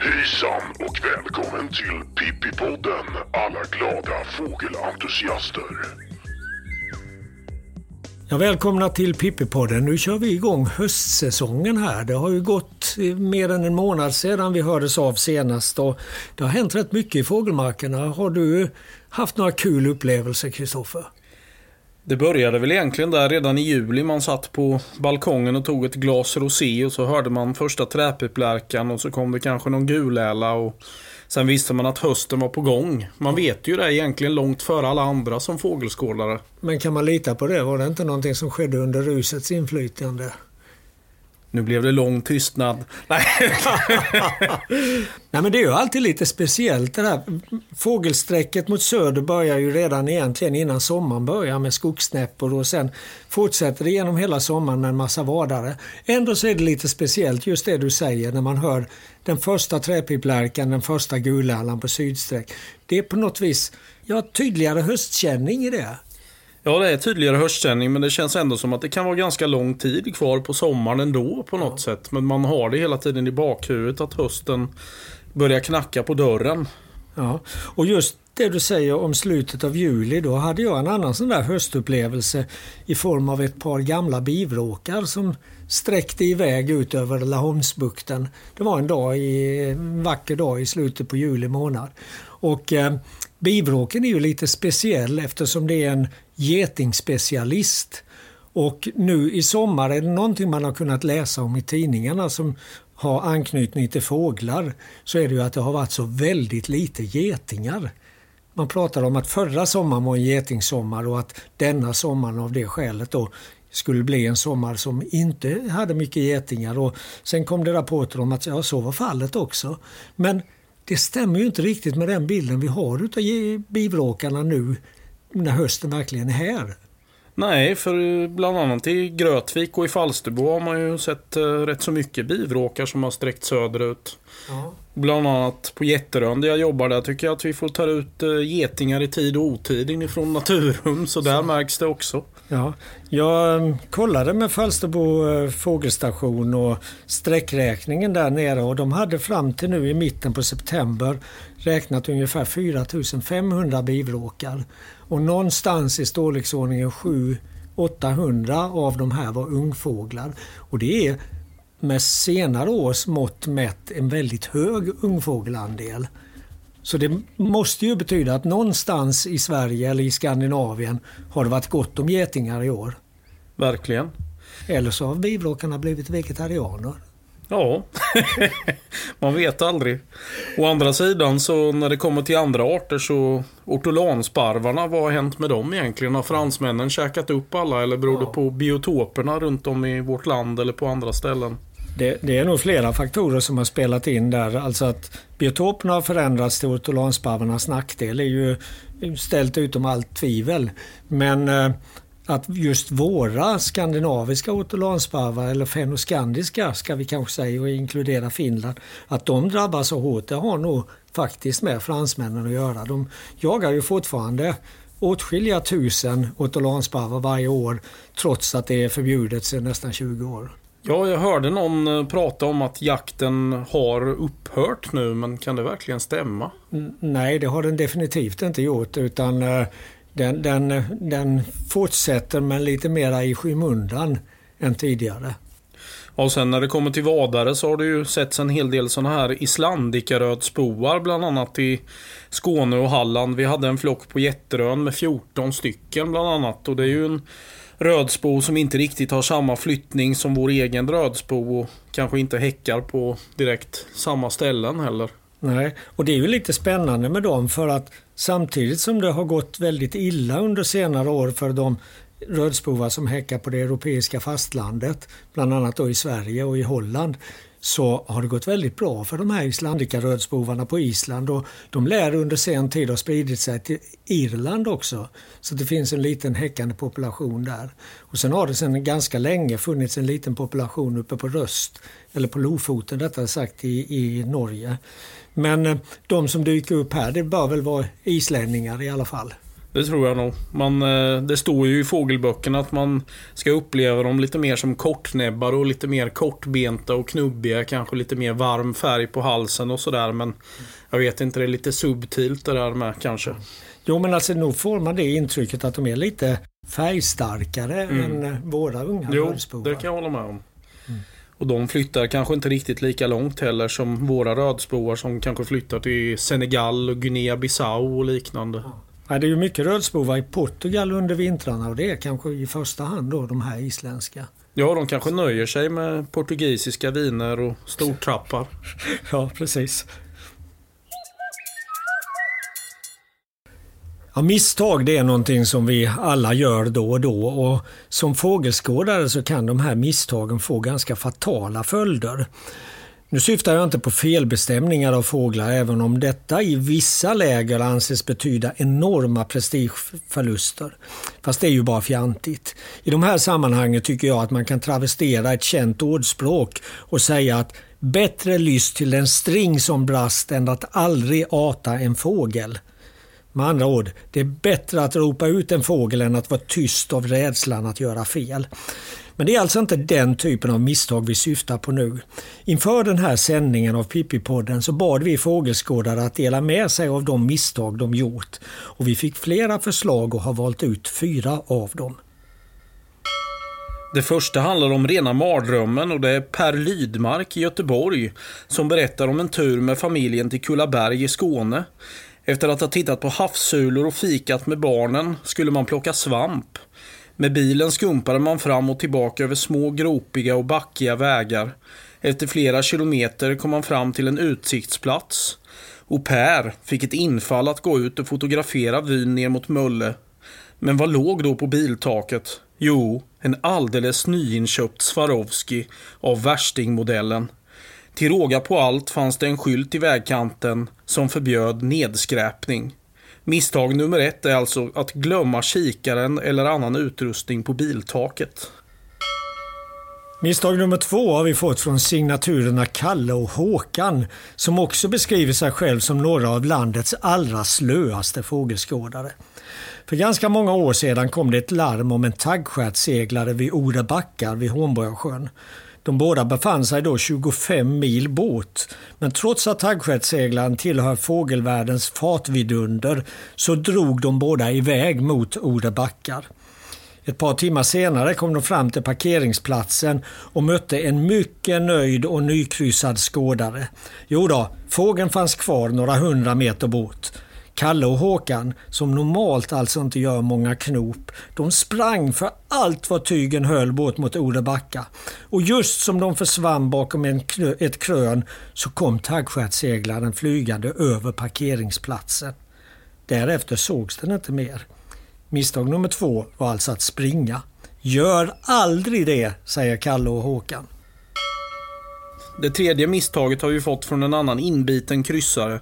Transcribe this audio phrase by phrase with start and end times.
[0.00, 5.62] Hejsan och välkommen till Pippipodden alla glada fågelentusiaster.
[8.30, 9.84] Ja, välkomna till Pippipodden.
[9.84, 12.04] Nu kör vi igång höstsäsongen här.
[12.04, 12.77] Det har ju gått
[13.16, 15.98] mer än en månad sedan vi hördes av senast och
[16.34, 17.98] det har hänt rätt mycket i fågelmarkerna.
[17.98, 18.70] Har du
[19.08, 21.04] haft några kul upplevelser, Kristoffer?
[22.08, 24.02] Det började väl egentligen där redan i juli.
[24.02, 28.90] Man satt på balkongen och tog ett glas rosé och så hörde man första träpiplärkan
[28.90, 30.82] och så kom det kanske någon guläla och
[31.28, 33.08] sen visste man att hösten var på gång.
[33.18, 36.38] Man vet ju det egentligen långt före alla andra som fågelskådare.
[36.60, 37.62] Men kan man lita på det?
[37.62, 40.32] Var det inte någonting som skedde under rusets inflytande?
[41.50, 42.84] Nu blev det lång tystnad.
[43.08, 43.24] Nej.
[45.30, 47.22] Nej men det är ju alltid lite speciellt det där.
[47.76, 52.90] Fågelsträcket mot söder börjar ju redan egentligen innan sommaren börjar med skogssnäppor och sen
[53.28, 55.76] fortsätter det genom hela sommaren med en massa vadare.
[56.06, 58.86] Ändå så är det lite speciellt just det du säger när man hör
[59.22, 62.52] den första träpiplärkan, den första gulärlan på sydsträck.
[62.86, 63.72] Det är på något vis,
[64.04, 65.96] ja tydligare höstkänning i det.
[66.62, 69.46] Ja, det är tydligare höstkänning men det känns ändå som att det kan vara ganska
[69.46, 71.94] lång tid kvar på sommaren ändå på något ja.
[71.94, 72.12] sätt.
[72.12, 74.68] Men man har det hela tiden i bakhuvudet att hösten
[75.32, 76.68] börjar knacka på dörren.
[77.14, 81.14] Ja, och just det du säger om slutet av juli, då hade jag en annan
[81.14, 82.46] sån där höstupplevelse
[82.86, 85.34] i form av ett par gamla bivråkar som
[85.68, 88.28] sträckte iväg ut över Laholmsbukten.
[88.56, 91.88] Det var en dag i, en vacker dag i slutet på juli månad.
[92.40, 92.94] Och eh,
[93.38, 98.04] bivråken är ju lite speciell eftersom det är en getingspecialist.
[98.52, 102.56] Och nu i sommar är det någonting man har kunnat läsa om i tidningarna som
[102.94, 107.02] har anknytning till fåglar så är det ju att det har varit så väldigt lite
[107.02, 107.90] getingar.
[108.54, 112.66] Man pratar om att förra sommaren var en getingsommar och att denna sommaren av det
[112.66, 113.28] skälet då
[113.70, 116.78] skulle bli en sommar som inte hade mycket getingar.
[116.78, 119.78] Och sen kom det rapporter om att ja, så var fallet också.
[120.16, 120.42] Men
[120.88, 123.22] det stämmer ju inte riktigt med den bilden vi har utav
[123.68, 124.76] bivråkarna nu
[125.32, 126.74] när hösten verkligen är här.
[127.34, 131.82] Nej, för bland annat i Grötvik och i Falsterbo har man ju sett eh, rätt
[131.82, 134.18] så mycket bivråkar som har sträckt söderut.
[134.48, 134.72] Ja.
[134.94, 138.22] Bland annat på Jätterön där jag jobbar där tycker jag att vi får ta ut
[138.22, 141.06] eh, getingar i tid och otid inifrån Naturum.
[141.06, 141.42] Så där så.
[141.42, 142.24] märks det också.
[142.50, 142.74] Ja,
[143.08, 146.76] jag mm, kollade med Falsterbo eh, fågelstation och
[147.06, 151.18] sträckräkningen där nere och de hade fram till nu i mitten på september
[151.58, 154.64] räknat ungefär 4500 bivråkar.
[155.08, 160.32] Och någonstans i storleksordningen 700-800 av de här var ungfåglar.
[160.56, 161.16] Och det är
[161.80, 166.06] med senare års mått mätt en väldigt hög ungfågelandel.
[166.88, 170.98] Så det måste ju betyda att någonstans i Sverige eller i Skandinavien
[171.30, 172.98] har det varit gott om getingar i år.
[173.56, 174.10] Verkligen.
[174.68, 176.92] Eller så har bivråkarna blivit vegetarianer.
[177.48, 177.82] Ja,
[179.18, 180.00] man vet aldrig.
[180.58, 185.38] Å andra sidan så när det kommer till andra arter så ortolansparvarna, vad har hänt
[185.38, 186.14] med dem egentligen?
[186.14, 190.60] Har fransmännen käkat upp alla eller beror det på biotoperna runt om i vårt land
[190.60, 191.56] eller på andra ställen?
[191.98, 194.56] Det, det, är nog flera faktorer som har spelat in där.
[194.56, 198.56] Alltså att biotoperna har förändrats till ortolansparvarnas nackdel är ju
[199.16, 200.70] ställt utom allt tvivel.
[201.08, 201.70] Men eh,
[202.26, 209.26] att just våra skandinaviska ortolansparvar, eller fenoskandiska ska vi kanske säga och inkludera Finland, att
[209.26, 212.84] de drabbas så hårt, det har nog faktiskt med fransmännen att göra.
[212.84, 214.54] De jagar ju fortfarande
[214.98, 217.80] åtskilliga tusen ortolansparvar varje år
[218.20, 220.50] trots att det är förbjudet sedan nästan 20 år.
[220.88, 225.62] Ja, jag hörde någon eh, prata om att jakten har upphört nu, men kan det
[225.62, 226.50] verkligen stämma?
[227.00, 229.66] Nej, det har den definitivt inte gjort utan eh,
[230.12, 234.18] den, den, den fortsätter men lite mera i skymundan
[234.58, 235.34] än tidigare.
[236.14, 238.88] Och sen när det kommer till vadare så har det ju setts en hel del
[238.88, 241.80] sådana här islandikarödspoar bland annat i
[242.30, 243.36] Skåne och Halland.
[243.36, 247.06] Vi hade en flock på Jätterön med 14 stycken bland annat och det är ju
[247.06, 247.22] en
[247.78, 252.80] rödspo som inte riktigt har samma flyttning som vår egen rödspo och kanske inte häckar
[252.80, 255.10] på direkt samma ställen heller.
[255.40, 259.24] Nej, och det är ju lite spännande med dem för att samtidigt som det har
[259.24, 261.76] gått väldigt illa under senare år för de
[262.28, 267.16] rödspovar som häckar på det europeiska fastlandet, bland annat då i Sverige och i Holland,
[267.60, 272.14] så har det gått väldigt bra för de här islandikarödspovarna på Island och de lär
[272.14, 275.08] under sen tid ha spridit sig till Irland också.
[275.40, 277.70] Så det finns en liten häckande population där.
[277.98, 281.78] Och sen har det sedan ganska länge funnits en liten population uppe på Röst,
[282.12, 284.76] eller på Lofoten rättare sagt, i, i Norge.
[285.34, 285.76] Men eh,
[286.06, 289.34] de som dyker upp här, det bör väl vara islänningar i alla fall.
[289.78, 290.34] Det tror jag nog.
[290.52, 293.02] Man, eh, det står ju i fågelböckerna att man
[293.34, 297.64] ska uppleva dem lite mer som kortnäbbar och lite mer kortbenta och knubbiga.
[297.64, 300.12] Kanske lite mer varm färg på halsen och sådär.
[300.12, 300.34] Men
[300.90, 303.34] jag vet inte, det är lite subtilt det där med kanske.
[303.84, 306.38] Jo men alltså nog får man det intrycket att de är lite
[306.68, 308.04] färgstarkare mm.
[308.04, 309.34] än eh, våra unga Jo,
[309.64, 310.42] det kan jag hålla med om.
[310.88, 311.00] Mm.
[311.38, 315.80] Och de flyttar kanske inte riktigt lika långt heller som våra rödspoar som kanske flyttar
[315.80, 318.62] till Senegal och Guinea-Bissau och liknande.
[318.64, 318.80] Ja.
[319.08, 322.46] Ja, det är ju mycket rödspovar i Portugal under vintrarna och det är kanske i
[322.46, 324.24] första hand då de här isländska.
[324.54, 328.46] Ja, de kanske nöjer sig med portugisiska viner och stortrappar.
[329.12, 329.86] ja, precis.
[334.14, 339.08] Ja, misstag det är någonting som vi alla gör då och då och som fågelskådare
[339.08, 342.26] så kan de här misstagen få ganska fatala följder.
[343.10, 348.06] Nu syftar jag inte på felbestämningar av fåglar även om detta i vissa läger anses
[348.06, 350.76] betyda enorma prestigeförluster.
[351.22, 352.56] Fast det är ju bara fjantigt.
[352.82, 357.38] I de här sammanhangen tycker jag att man kan travestera ett känt ordspråk och säga
[357.38, 362.58] att bättre lyss till en string som brast än att aldrig ata en fågel.
[363.32, 366.92] Med andra ord, det är bättre att ropa ut en fågel än att vara tyst
[366.92, 368.46] av rädslan att göra fel.
[369.18, 371.98] Men det är alltså inte den typen av misstag vi syftar på nu.
[372.44, 377.04] Inför den här sändningen av Pippi-podden så bad vi fågelskådare att dela med sig av
[377.04, 381.70] de misstag de gjort och vi fick flera förslag och har valt ut fyra av
[381.74, 381.96] dem.
[383.94, 388.12] Det första handlar om rena mardrömmen och det är Per Lydmark i Göteborg
[388.48, 391.64] som berättar om en tur med familjen till Kullaberg i Skåne.
[392.24, 396.58] Efter att ha tittat på havssulor och fikat med barnen skulle man plocka svamp.
[397.20, 401.54] Med bilen skumpade man fram och tillbaka över små gropiga och backiga vägar.
[402.00, 405.38] Efter flera kilometer kom man fram till en utsiktsplats.
[405.78, 409.94] Och Per fick ett infall att gå ut och fotografera vyn ner mot Mölle.
[410.58, 412.40] Men vad låg då på biltaket?
[412.58, 415.66] Jo, en alldeles nyinköpt Swarovski
[416.00, 417.28] av värstingmodellen.
[417.94, 422.74] Till råga på allt fanns det en skylt i vägkanten som förbjöd nedskräpning.
[423.28, 428.50] Misstag nummer ett är alltså att glömma kikaren eller annan utrustning på biltaket.
[430.22, 435.50] Misstag nummer två har vi fått från signaturerna Kalle och Håkan som också beskriver sig
[435.50, 439.12] själv som några av landets allra slöaste fågelskådare.
[439.86, 444.34] För ganska många år sedan kom det ett larm om en taggstjärtsseglare vid Ore backar
[444.34, 445.28] vid Hornborgasjön.
[445.82, 448.68] De båda befann sig då 25 mil båt.
[448.98, 453.04] Men trots att taggstjärtsseglaren tillhör fågelvärldens fartvidunder
[453.36, 456.26] så drog de båda iväg mot Ore backar.
[457.04, 462.22] Ett par timmar senare kom de fram till parkeringsplatsen och mötte en mycket nöjd och
[462.22, 463.68] nykryssad skådare.
[464.08, 467.12] Jo då, fågeln fanns kvar några hundra meter bort.
[467.58, 473.04] Kalle och Håkan, som normalt alltså inte gör många knop, de sprang för allt vad
[473.04, 474.86] tygen höll bort mot Odebacka.
[475.22, 477.22] Och just som de försvann bakom en,
[477.58, 478.24] ett krön
[478.54, 482.34] så kom taggstjärtsseglaren flygande över parkeringsplatsen.
[483.06, 484.66] Därefter sågs den inte mer.
[485.28, 487.42] Misstag nummer två var alltså att springa.
[487.80, 490.66] Gör aldrig det, säger Kalle och Håkan.
[492.42, 495.60] Det tredje misstaget har vi fått från en annan inbiten kryssare.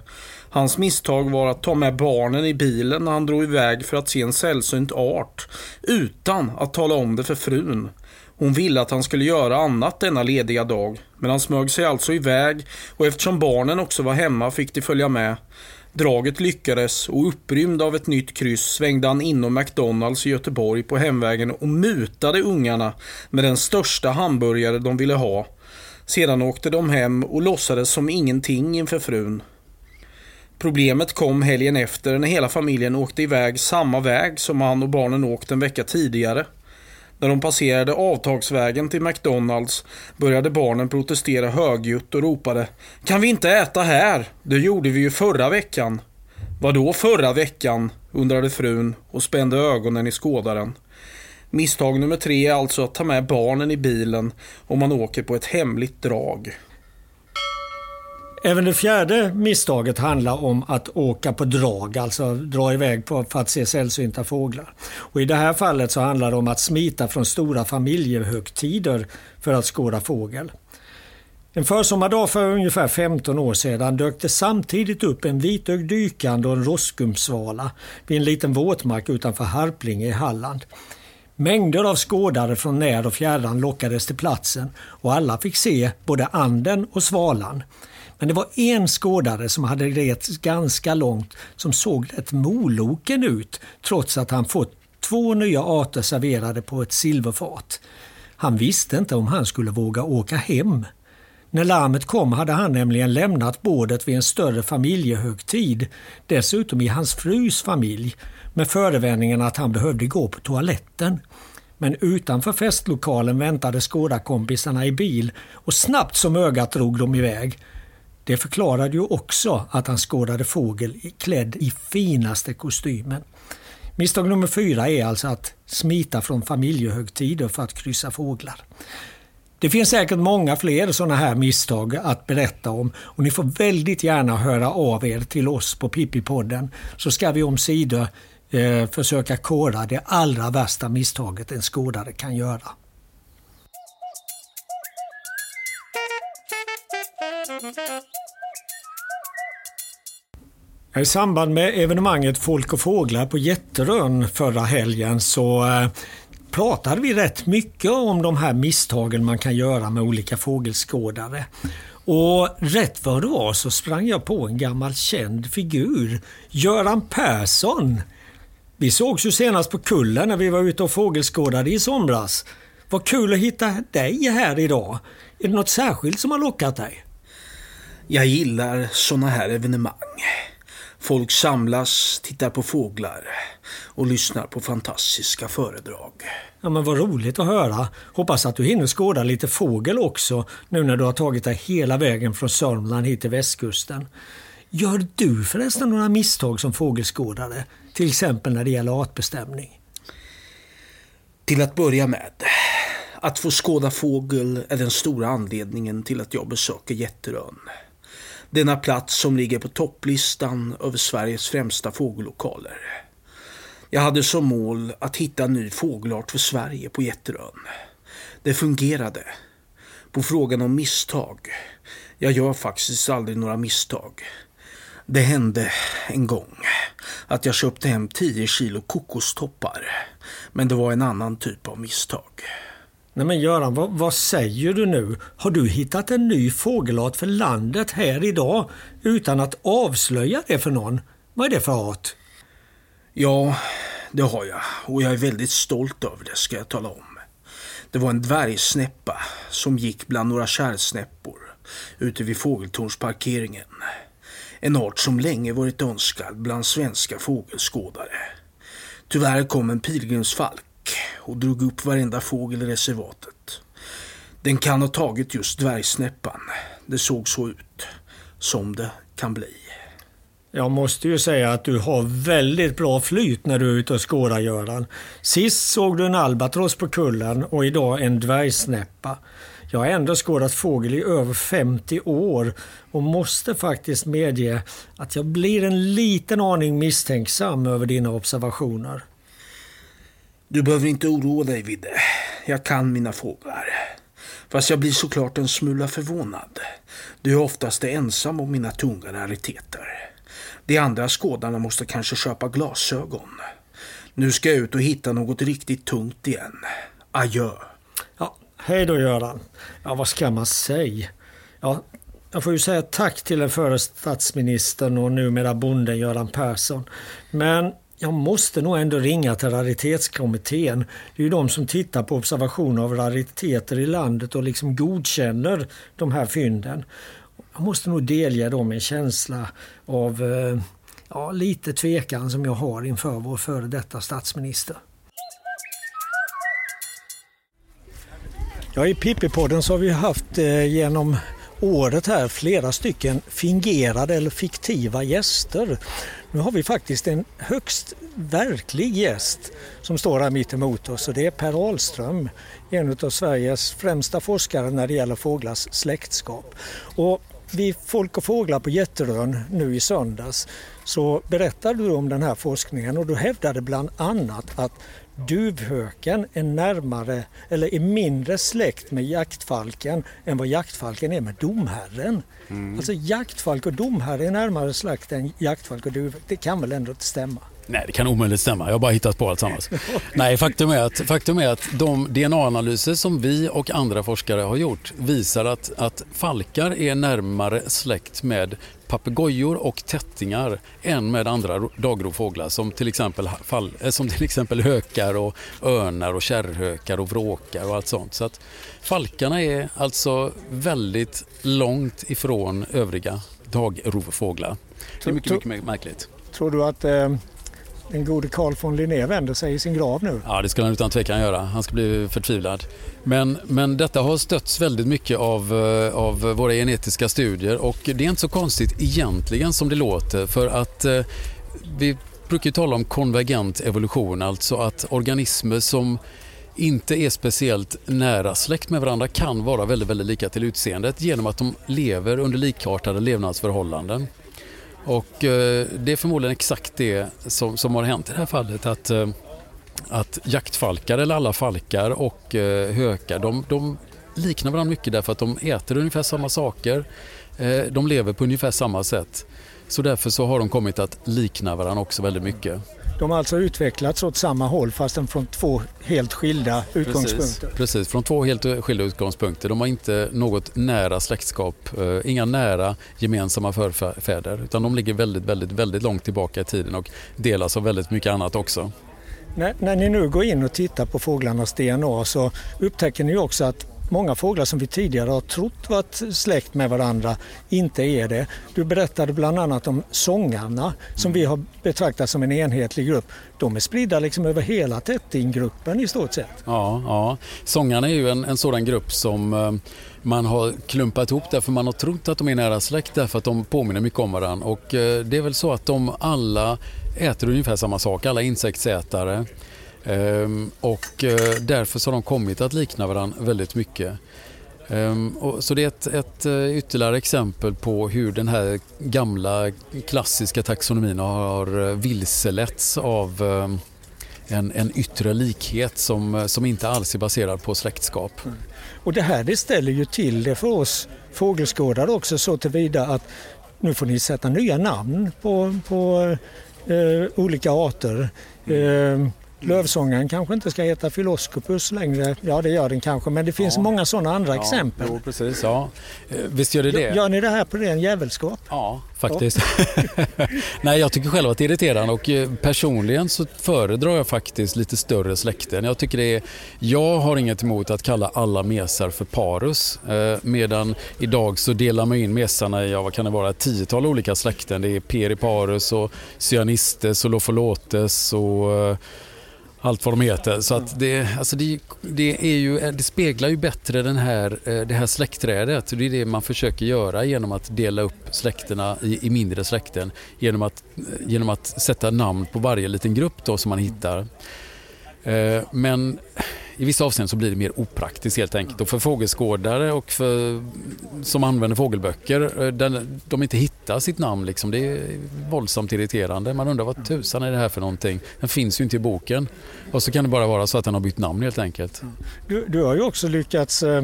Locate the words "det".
7.15-7.23, 44.43-44.57, 58.65-58.73, 65.25-65.35, 66.31-66.37, 74.21-74.29, 88.27-88.33, 118.27-118.37, 129.59-129.69, 139.85-140.01, 163.21-163.27, 175.47-175.53, 198.63-198.71, 218.43-218.53, 225.05-225.21, 230.67-230.75, 240.47-240.59, 241.49-241.59, 244.11-244.23, 246.25-246.35, 247.91-247.99, 266.85-266.97, 268.75-268.91, 321.15-321.21, 351.13-351.25, 354.87-354.93, 376.27-376.35, 377.87-377.91, 405.03-405.09, 410.41-410.49, 417.83-417.91, 419.69-419.75, 435.79-435.91, 436.75-437.07, 438.11-438.17, 478.07-478.27, 495.05-495.17, 505.53-505.63, 518.93-519.01, 519.23-519.37, 520.23-520.35, 532.41-532.49, 533.25-533.31, 536.63-536.71, 536.71-536.95, 537.21-537.29, 541.37-541.43, 545.97-546.15, 553.05-553.11, 554.61-554.75, 560.79-561.07, 561.35-561.59, 561.81-562.17, 562.71-562.83, 564.61-564.73, 565.77-565.85, 565.89-566.05, 577.29-577.35, 584.51-584.59, 587.31-587.37, 590.03-590.09